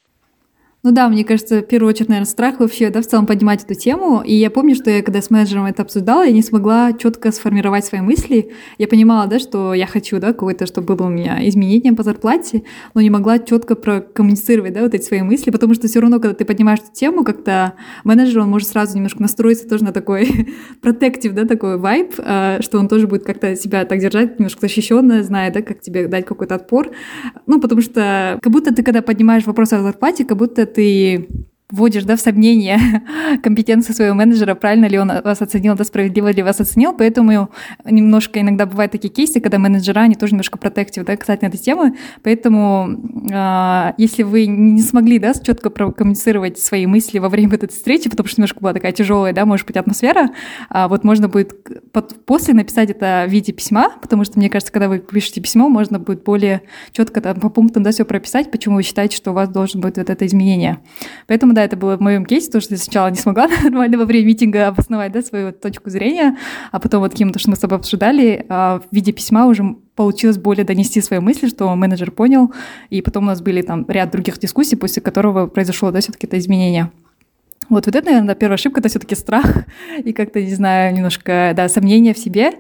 Ну 0.84 0.92
да, 0.92 1.10
мне 1.10 1.26
кажется, 1.26 1.62
в 1.62 1.64
первую 1.64 1.90
очередь, 1.90 2.10
наверное, 2.10 2.30
страх 2.30 2.60
вообще, 2.60 2.92
да, 2.92 3.02
в 3.02 3.08
целом 3.08 3.26
поднимать 3.26 3.64
эту 3.64 3.74
тему. 3.74 4.22
И 4.24 4.36
я 4.36 4.52
помню, 4.52 4.76
что 4.76 4.92
я 4.92 5.02
когда 5.02 5.24
с 5.24 5.32
менеджером 5.32 5.66
это 5.66 5.82
обсуждала, 5.82 6.24
я 6.24 6.32
не 6.32 6.44
смогла 6.44 6.94
четко 6.94 7.32
сформировать 7.32 7.84
свои 7.84 8.02
мысли. 8.02 8.52
Я 8.78 8.88
понимала, 8.88 9.26
да, 9.26 9.40
что 9.40 9.74
я 9.74 9.88
хочу, 9.88 10.20
да, 10.20 10.28
какое-то, 10.28 10.68
чтобы 10.68 10.96
было 10.96 11.08
у 11.08 11.10
меня 11.10 11.46
изменение 11.50 11.94
по 11.94 12.04
зарплате, 12.04 12.62
но 12.94 13.02
не 13.02 13.10
могла 13.10 13.40
четко 13.40 13.76
прокоммуницировать, 13.76 14.74
да, 14.74 14.82
вот 14.82 14.94
эти 14.94 15.04
свои 15.04 15.24
мысли, 15.24 15.50
потому 15.50 15.74
что 15.74 15.88
все 15.88 16.00
равно, 16.00 16.20
когда 16.20 16.36
ты 16.36 16.46
поднимаешь 16.46 16.80
эту 16.80 16.94
тему, 16.94 17.24
как-то 17.24 17.74
менеджер, 18.04 18.42
он 18.42 18.50
может 18.50 18.68
сразу 18.68 18.96
немножко 18.96 19.20
настроиться 19.20 19.68
тоже 19.68 19.84
на 19.84 19.92
такой 19.92 20.54
протектив, 20.84 21.34
да, 21.34 21.46
такой 21.46 21.80
вайб, 21.80 22.14
а, 22.20 22.62
что 22.62 22.78
он 22.78 22.88
тоже 22.88 23.08
будет 23.08 23.24
как-то 23.24 23.56
себя 23.56 23.84
так 23.84 23.98
держать, 23.98 24.38
немножко 24.38 24.62
защищенно, 24.62 25.24
зная, 25.24 25.52
да, 25.52 25.64
как 25.64 25.82
тебе 25.82 26.08
дать 26.08 26.26
какой-то 26.26 26.54
отпор. 26.54 26.92
Ну, 27.48 27.60
потому 27.60 27.82
что 27.82 28.38
как 28.44 28.54
будто 28.54 28.74
ты, 28.76 28.84
когда 28.84 29.02
поднимаешь 29.02 29.46
вопрос 29.46 29.74
о 29.74 29.82
зарплате, 29.82 30.24
как 30.24 30.38
будто 30.38 30.67
ты 30.74 31.30
вводишь 31.70 32.06
да, 32.06 32.16
в 32.16 32.22
сомнение 32.22 32.80
компетенции 33.44 33.92
своего 33.92 34.16
менеджера, 34.16 34.56
правильно 34.56 34.86
ли 34.86 34.98
он 34.98 35.12
вас 35.22 35.42
оценил, 35.42 35.76
да, 35.76 35.84
справедливо 35.84 36.32
ли 36.32 36.42
вас 36.42 36.62
оценил, 36.62 36.94
поэтому 36.94 37.50
немножко 37.84 38.40
иногда 38.40 38.66
бывают 38.66 38.94
такие 38.94 39.10
кейсы, 39.14 39.42
когда 39.42 39.58
менеджера, 39.58 40.00
они 40.00 40.16
тоже 40.16 40.34
немножко 40.34 40.58
протектив, 40.58 41.04
да, 41.06 41.18
на 41.28 41.48
этой 41.48 41.58
темы, 41.58 41.98
поэтому 42.24 42.90
э, 43.30 43.94
если 43.98 44.24
вы 44.24 44.46
не 44.46 44.82
смогли, 44.82 45.20
да, 45.20 45.34
четко 45.34 45.70
прокоммуницировать 45.70 46.58
свои 46.58 46.86
мысли 46.86 47.20
во 47.20 47.28
время 47.28 47.56
этой 47.56 47.68
встречи, 47.68 48.10
потому 48.10 48.30
что 48.30 48.40
немножко 48.40 48.62
была 48.62 48.74
такая 48.74 48.94
тяжелая, 48.94 49.34
да, 49.34 49.46
может 49.46 49.68
быть, 49.68 49.76
атмосфера, 49.76 50.30
а 50.70 50.88
вот 50.88 51.04
можно 51.04 51.28
будет 51.28 51.92
под, 51.92 52.26
после 52.26 52.54
написать 52.54 52.92
это 52.92 53.26
в 53.28 53.32
виде 53.32 53.52
письма, 53.52 53.92
потому 54.02 54.24
что, 54.24 54.40
мне 54.40 54.50
кажется, 54.50 54.72
когда 54.72 54.88
вы 54.88 55.00
пишете 55.00 55.42
письмо, 55.42 55.68
можно 55.68 56.00
будет 56.00 56.24
более 56.24 56.62
четко 56.94 57.20
там, 57.20 57.42
по 57.42 57.50
пунктам, 57.50 57.84
да, 57.84 57.92
все 57.92 58.06
прописать, 58.06 58.52
почему 58.52 58.76
вы 58.76 58.84
считаете, 58.84 59.18
что 59.18 59.32
у 59.32 59.34
вас 59.34 59.50
должен 59.50 59.82
быть 59.82 59.98
вот 59.98 60.10
это 60.10 60.26
изменение. 60.26 60.80
Поэтому 61.28 61.57
да, 61.58 61.64
это 61.64 61.76
было 61.76 61.98
в 61.98 62.02
моем 62.02 62.24
кейсе, 62.24 62.52
то, 62.52 62.62
что 62.62 62.76
я 62.76 62.78
сначала 62.78 63.08
не 63.08 63.16
смогла 63.16 63.48
нормально 63.64 63.98
во 63.98 64.06
время 64.06 64.28
митинга 64.28 64.68
обосновать 64.68 65.12
да, 65.12 65.24
свою 65.24 65.52
точку 65.52 65.90
зрения, 65.90 66.38
а 66.72 66.80
потом 66.80 67.02
вот 67.02 67.14
каким-то, 67.14 67.40
что 67.40 67.50
мы 67.50 67.56
с 67.56 67.60
тобой 67.60 67.80
обсуждали, 67.80 68.46
а, 68.48 68.80
в 68.80 68.96
виде 68.96 69.12
письма 69.12 69.48
уже 69.48 69.76
получилось 69.96 70.38
более 70.38 70.66
донести 70.66 71.02
свои 71.02 71.20
мысли, 71.20 71.48
что 71.48 71.76
менеджер 71.76 72.12
понял, 72.12 72.54
и 72.92 73.02
потом 73.02 73.24
у 73.24 73.28
нас 73.28 73.42
были 73.42 73.64
там 73.64 73.86
ряд 73.88 74.12
других 74.12 74.38
дискуссий, 74.38 74.76
после 74.76 75.02
которого 75.02 75.48
произошло, 75.48 75.90
да, 75.90 76.00
все-таки 76.00 76.28
это 76.28 76.38
изменение. 76.38 76.92
Вот, 77.70 77.88
вот 77.88 77.96
это, 77.96 78.06
наверное, 78.06 78.36
первая 78.36 78.56
ошибка, 78.56 78.80
это 78.80 78.90
все-таки 78.90 79.16
страх 79.16 79.66
и 80.04 80.14
как-то, 80.14 80.40
не 80.40 80.54
знаю, 80.54 80.94
немножко, 80.94 81.54
да, 81.58 81.68
сомнения 81.70 82.14
в 82.14 82.20
себе 82.20 82.52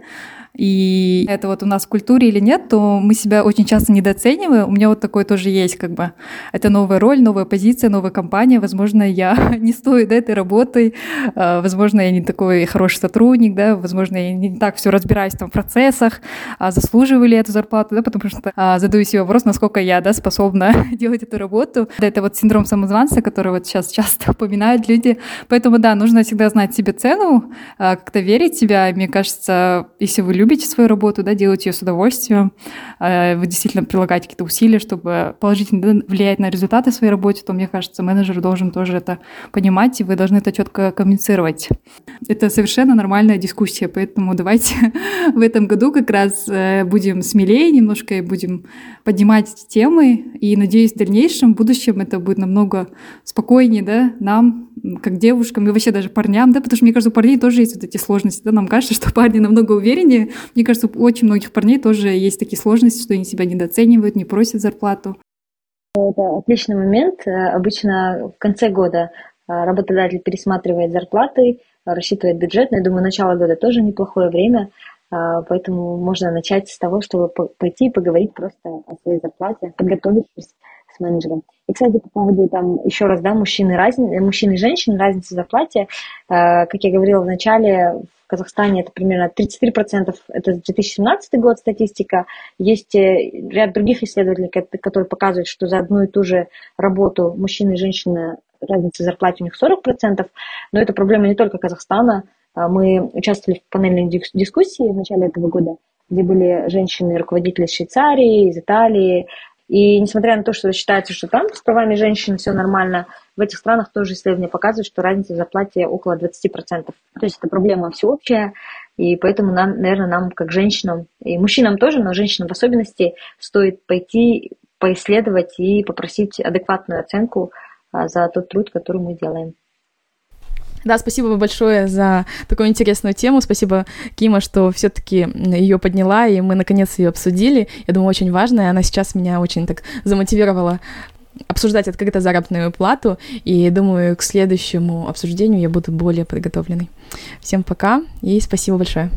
и 0.55 1.25
это 1.29 1.47
вот 1.47 1.63
у 1.63 1.65
нас 1.65 1.85
в 1.85 1.89
культуре 1.89 2.29
или 2.29 2.39
нет, 2.39 2.69
то 2.69 2.99
мы 2.99 3.13
себя 3.13 3.43
очень 3.43 3.65
часто 3.65 3.91
недооцениваем. 3.91 4.67
У 4.67 4.71
меня 4.71 4.89
вот 4.89 4.99
такое 4.99 5.23
тоже 5.23 5.49
есть, 5.49 5.77
как 5.77 5.91
бы, 5.91 6.11
это 6.51 6.69
новая 6.69 6.99
роль, 6.99 7.21
новая 7.21 7.45
позиция, 7.45 7.89
новая 7.89 8.11
компания. 8.11 8.59
Возможно, 8.59 9.03
я 9.03 9.55
не 9.59 9.73
стою 9.73 10.07
да, 10.07 10.15
этой 10.15 10.35
работой, 10.35 10.95
а, 11.35 11.61
возможно, 11.61 12.01
я 12.01 12.11
не 12.11 12.21
такой 12.21 12.65
хороший 12.65 12.97
сотрудник, 12.97 13.55
да, 13.55 13.75
возможно, 13.75 14.17
я 14.17 14.33
не 14.33 14.57
так 14.57 14.75
все 14.75 14.89
разбираюсь 14.89 15.33
там 15.33 15.49
в 15.49 15.53
процессах, 15.53 16.21
а 16.59 16.71
заслуживаю 16.71 17.27
ли 17.27 17.37
эту 17.37 17.51
зарплату, 17.51 17.95
да, 17.95 18.01
потому 18.01 18.29
что 18.29 18.51
а, 18.55 18.79
задаю 18.79 19.03
себе 19.03 19.21
вопрос, 19.21 19.45
насколько 19.45 19.79
я, 19.79 20.01
да, 20.01 20.13
способна 20.13 20.73
делать 20.91 21.23
эту 21.23 21.37
работу. 21.37 21.89
Да, 21.99 22.07
это 22.07 22.21
вот 22.21 22.35
синдром 22.35 22.65
самозванца, 22.65 23.21
который 23.21 23.51
вот 23.51 23.65
сейчас 23.65 23.91
часто 23.91 24.31
упоминают 24.37 24.87
люди. 24.87 25.17
Поэтому, 25.47 25.79
да, 25.79 25.95
нужно 25.95 26.23
всегда 26.23 26.49
знать 26.49 26.73
себе 26.73 26.93
цену, 26.93 27.51
а, 27.77 27.95
как-то 27.95 28.19
верить 28.19 28.55
в 28.55 28.59
себя. 28.59 28.91
Мне 28.93 29.07
кажется, 29.07 29.87
если 29.99 30.21
вы 30.21 30.33
любите 30.37 30.67
свою 30.67 30.87
работу, 30.87 31.23
да, 31.23 31.33
делаете 31.33 31.69
ее 31.69 31.73
с 31.73 31.81
удовольствием, 31.81 32.53
э, 32.99 33.35
вы 33.37 33.45
действительно 33.47 33.83
прилагаете 33.83 34.23
какие-то 34.23 34.43
усилия, 34.43 34.79
чтобы 34.79 35.35
положительно 35.39 36.01
влиять 36.07 36.39
на 36.39 36.49
результаты 36.49 36.91
своей 36.91 37.11
работы, 37.11 37.43
то, 37.43 37.53
мне 37.53 37.67
кажется, 37.67 38.03
менеджер 38.03 38.39
должен 38.41 38.71
тоже 38.71 38.97
это 38.97 39.19
понимать, 39.51 39.99
и 39.99 40.03
вы 40.03 40.15
должны 40.15 40.37
это 40.37 40.51
четко 40.51 40.91
коммуницировать. 40.91 41.69
Это 42.27 42.49
совершенно 42.49 42.95
нормальная 42.95 43.37
дискуссия, 43.37 43.87
поэтому 43.87 44.35
давайте 44.35 44.93
в 45.33 45.41
этом 45.41 45.67
году 45.67 45.91
как 45.91 46.09
раз 46.09 46.45
э, 46.47 46.83
будем 46.85 47.21
смелее 47.21 47.71
немножко 47.71 48.15
и 48.15 48.21
будем 48.21 48.65
поднимать 49.03 49.51
эти 49.53 49.67
темы, 49.67 50.13
и, 50.39 50.55
надеюсь, 50.55 50.93
в 50.93 50.97
дальнейшем, 50.97 51.53
в 51.53 51.57
будущем 51.57 51.99
это 51.99 52.19
будет 52.19 52.37
намного 52.37 52.87
спокойнее, 53.23 53.83
да, 53.83 54.13
нам, 54.19 54.69
как 55.01 55.17
девушкам, 55.17 55.67
и 55.67 55.71
вообще 55.71 55.91
даже 55.91 56.09
парням, 56.09 56.51
да, 56.51 56.61
потому 56.61 56.75
что, 56.77 56.85
мне 56.85 56.93
кажется, 56.93 57.09
у 57.09 57.13
парней 57.13 57.37
тоже 57.37 57.61
есть 57.61 57.75
вот 57.75 57.83
эти 57.83 57.97
сложности, 57.97 58.41
да, 58.43 58.51
нам 58.51 58.67
кажется, 58.67 58.93
что 58.93 59.13
парни 59.13 59.39
намного 59.39 59.73
увереннее 59.73 60.26
мне 60.55 60.65
кажется, 60.65 60.87
у 60.87 61.03
очень 61.03 61.27
многих 61.27 61.51
парней 61.51 61.79
тоже 61.79 62.09
есть 62.09 62.39
такие 62.39 62.57
сложности, 62.57 63.03
что 63.03 63.13
они 63.13 63.25
себя 63.25 63.45
недооценивают, 63.45 64.15
не 64.15 64.25
просят 64.25 64.61
зарплату. 64.61 65.17
Это 65.97 66.37
отличный 66.37 66.75
момент. 66.75 67.21
Э, 67.25 67.49
обычно 67.49 68.31
в 68.35 68.37
конце 68.37 68.69
года 68.69 69.09
э, 69.09 69.09
работодатель 69.47 70.19
пересматривает 70.19 70.91
зарплаты, 70.91 71.61
рассчитывает 71.85 72.37
бюджет. 72.37 72.71
Но 72.71 72.77
я 72.77 72.83
думаю, 72.83 73.03
начало 73.03 73.35
года 73.35 73.55
тоже 73.55 73.81
неплохое 73.81 74.29
время. 74.29 74.69
Э, 75.11 75.41
поэтому 75.47 75.97
можно 75.97 76.31
начать 76.31 76.69
с 76.69 76.77
того, 76.77 77.01
чтобы 77.01 77.29
пойти 77.29 77.87
и 77.87 77.91
поговорить 77.91 78.33
просто 78.33 78.59
о 78.63 78.95
своей 79.01 79.19
зарплате, 79.19 79.73
подготовившись 79.75 80.53
с 80.95 80.99
менеджером. 80.99 81.43
И, 81.67 81.73
кстати, 81.73 81.99
по 81.99 82.09
поводу 82.09 82.47
там 82.47 82.79
еще 82.85 83.05
раз, 83.05 83.21
да, 83.21 83.33
мужчины, 83.33 83.75
разни... 83.75 84.19
мужчин 84.19 84.51
и 84.51 84.57
женщин, 84.57 84.97
разницы 84.97 85.33
в 85.33 85.35
зарплате, 85.35 85.87
как 86.27 86.73
я 86.73 86.91
говорила 86.91 87.21
в 87.21 87.25
начале, 87.25 88.01
Казахстане 88.27 88.81
это 88.81 88.91
примерно 88.91 89.31
33%, 89.35 90.13
это 90.29 90.53
2017 90.53 91.39
год 91.39 91.59
статистика. 91.59 92.25
Есть 92.57 92.93
э, 92.95 93.31
ряд 93.49 93.73
других 93.73 94.03
исследователей, 94.03 94.49
которые 94.49 95.07
показывают, 95.07 95.47
что 95.47 95.67
за 95.67 95.79
одну 95.79 96.03
и 96.03 96.07
ту 96.07 96.23
же 96.23 96.47
работу 96.77 97.33
мужчины 97.37 97.73
и 97.73 97.77
женщины 97.77 98.37
разница 98.61 99.03
в 99.03 99.05
зарплате 99.05 99.43
у 99.43 99.45
них 99.45 99.53
40%, 99.61 100.25
но 100.71 100.79
это 100.79 100.93
проблема 100.93 101.27
не 101.27 101.35
только 101.35 101.57
Казахстана. 101.57 102.23
А 102.53 102.67
мы 102.67 103.01
участвовали 103.13 103.59
в 103.59 103.69
панельной 103.69 104.09
дискуссии 104.33 104.89
в 104.89 104.95
начале 104.95 105.27
этого 105.27 105.47
года, 105.47 105.75
где 106.09 106.23
были 106.23 106.69
женщины-руководители 106.69 107.65
из 107.65 107.73
Швейцарии, 107.73 108.49
из 108.49 108.57
Италии, 108.57 109.27
и 109.67 109.99
несмотря 109.99 110.37
на 110.37 110.43
то, 110.43 110.53
что 110.53 110.71
считается, 110.71 111.13
что 111.13 111.27
там 111.27 111.47
с 111.53 111.61
правами 111.61 111.95
женщин 111.95 112.37
все 112.37 112.53
нормально, 112.53 113.07
в 113.35 113.41
этих 113.41 113.57
странах 113.57 113.91
тоже 113.91 114.13
исследования 114.13 114.47
показывают, 114.47 114.87
что 114.87 115.01
разница 115.01 115.33
в 115.33 115.37
зарплате 115.37 115.87
около 115.87 116.17
20%. 116.17 116.25
То 116.67 116.93
есть 117.21 117.37
это 117.37 117.49
проблема 117.49 117.91
всеобщая, 117.91 118.53
и 118.95 119.17
поэтому 119.17 119.51
нам, 119.51 119.81
наверное, 119.81 120.07
нам 120.07 120.31
как 120.31 120.51
женщинам, 120.51 121.07
и 121.21 121.37
мужчинам 121.37 121.77
тоже, 121.77 122.01
но 122.01 122.13
женщинам 122.13 122.47
в 122.47 122.51
особенности, 122.51 123.15
стоит 123.39 123.85
пойти, 123.85 124.53
поисследовать 124.79 125.59
и 125.59 125.83
попросить 125.83 126.39
адекватную 126.39 127.01
оценку 127.01 127.51
а, 127.91 128.07
за 128.07 128.29
тот 128.29 128.47
труд, 128.49 128.69
который 128.71 129.01
мы 129.01 129.15
делаем. 129.15 129.53
Да, 130.87 130.97
спасибо 130.97 131.35
большое 131.35 131.87
за 131.87 132.25
такую 132.47 132.69
интересную 132.69 133.13
тему. 133.13 133.41
Спасибо, 133.41 133.85
Кима, 134.15 134.39
что 134.39 134.71
все-таки 134.71 135.27
ее 135.35 135.79
подняла, 135.79 136.27
и 136.27 136.39
мы 136.39 136.55
наконец 136.55 136.97
ее 136.97 137.09
обсудили. 137.09 137.67
Я 137.87 137.93
думаю, 137.93 138.07
очень 138.07 138.31
важная. 138.31 138.69
Она 138.69 138.83
сейчас 138.83 139.13
меня 139.13 139.41
очень 139.41 139.67
так 139.67 139.83
замотивировала 140.05 140.79
обсуждать 141.49 141.89
открыто 141.89 142.21
заработную 142.21 142.71
плату, 142.71 143.17
и 143.43 143.69
думаю, 143.69 144.15
к 144.15 144.23
следующему 144.23 145.09
обсуждению 145.09 145.59
я 145.59 145.69
буду 145.69 145.91
более 145.91 146.23
подготовленной. 146.23 146.89
Всем 147.41 147.63
пока 147.63 148.01
и 148.21 148.39
спасибо 148.39 148.77
большое. 148.77 149.09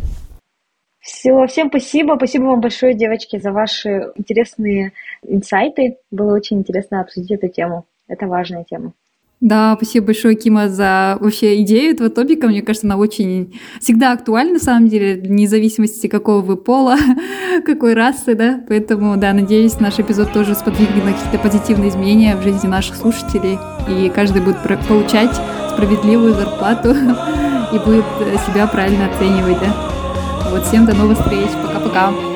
Все, 0.99 1.47
всем 1.47 1.69
спасибо. 1.69 2.17
Спасибо 2.17 2.47
вам 2.47 2.61
большое, 2.61 2.95
девочки, 2.95 3.39
за 3.39 3.53
ваши 3.53 4.11
интересные 4.17 4.93
инсайты. 5.23 5.99
Было 6.11 6.35
очень 6.35 6.59
интересно 6.59 7.01
обсудить 7.01 7.31
эту 7.31 7.49
тему. 7.49 7.87
Это 8.09 8.27
важная 8.27 8.65
тема. 8.65 8.93
Да, 9.41 9.75
спасибо 9.77 10.07
большое, 10.07 10.35
Кима, 10.35 10.69
за 10.69 11.17
вообще 11.19 11.63
идею 11.63 11.95
этого 11.95 12.11
топика. 12.11 12.47
Мне 12.47 12.61
кажется, 12.61 12.87
она 12.87 12.99
очень 12.99 13.59
всегда 13.81 14.13
актуальна, 14.13 14.55
на 14.55 14.59
самом 14.59 14.89
деле, 14.89 15.19
вне 15.19 15.49
зависимости, 15.49 16.09
какого 16.09 16.43
вы 16.43 16.59
пола, 16.59 16.97
какой 17.65 17.95
расы, 17.95 18.35
да. 18.35 18.61
Поэтому, 18.69 19.17
да, 19.17 19.33
надеюсь, 19.33 19.81
наш 19.81 19.99
эпизод 19.99 20.35
тоже 20.35 20.55
сподвигнет 20.55 21.07
на 21.07 21.15
какие-то 21.15 21.39
позитивные 21.39 21.89
изменения 21.89 22.37
в 22.37 22.43
жизни 22.43 22.69
наших 22.69 22.97
слушателей, 22.97 23.59
и 23.89 24.11
каждый 24.11 24.43
будет 24.43 24.59
получать 24.87 25.35
справедливую 25.73 26.35
зарплату 26.35 26.91
и 27.73 27.79
будет 27.79 28.05
себя 28.47 28.67
правильно 28.67 29.07
оценивать, 29.07 29.59
да. 29.59 29.75
Вот, 30.51 30.67
всем 30.67 30.85
до 30.85 30.95
новых 30.95 31.19
встреч. 31.19 31.49
Пока-пока. 31.63 32.30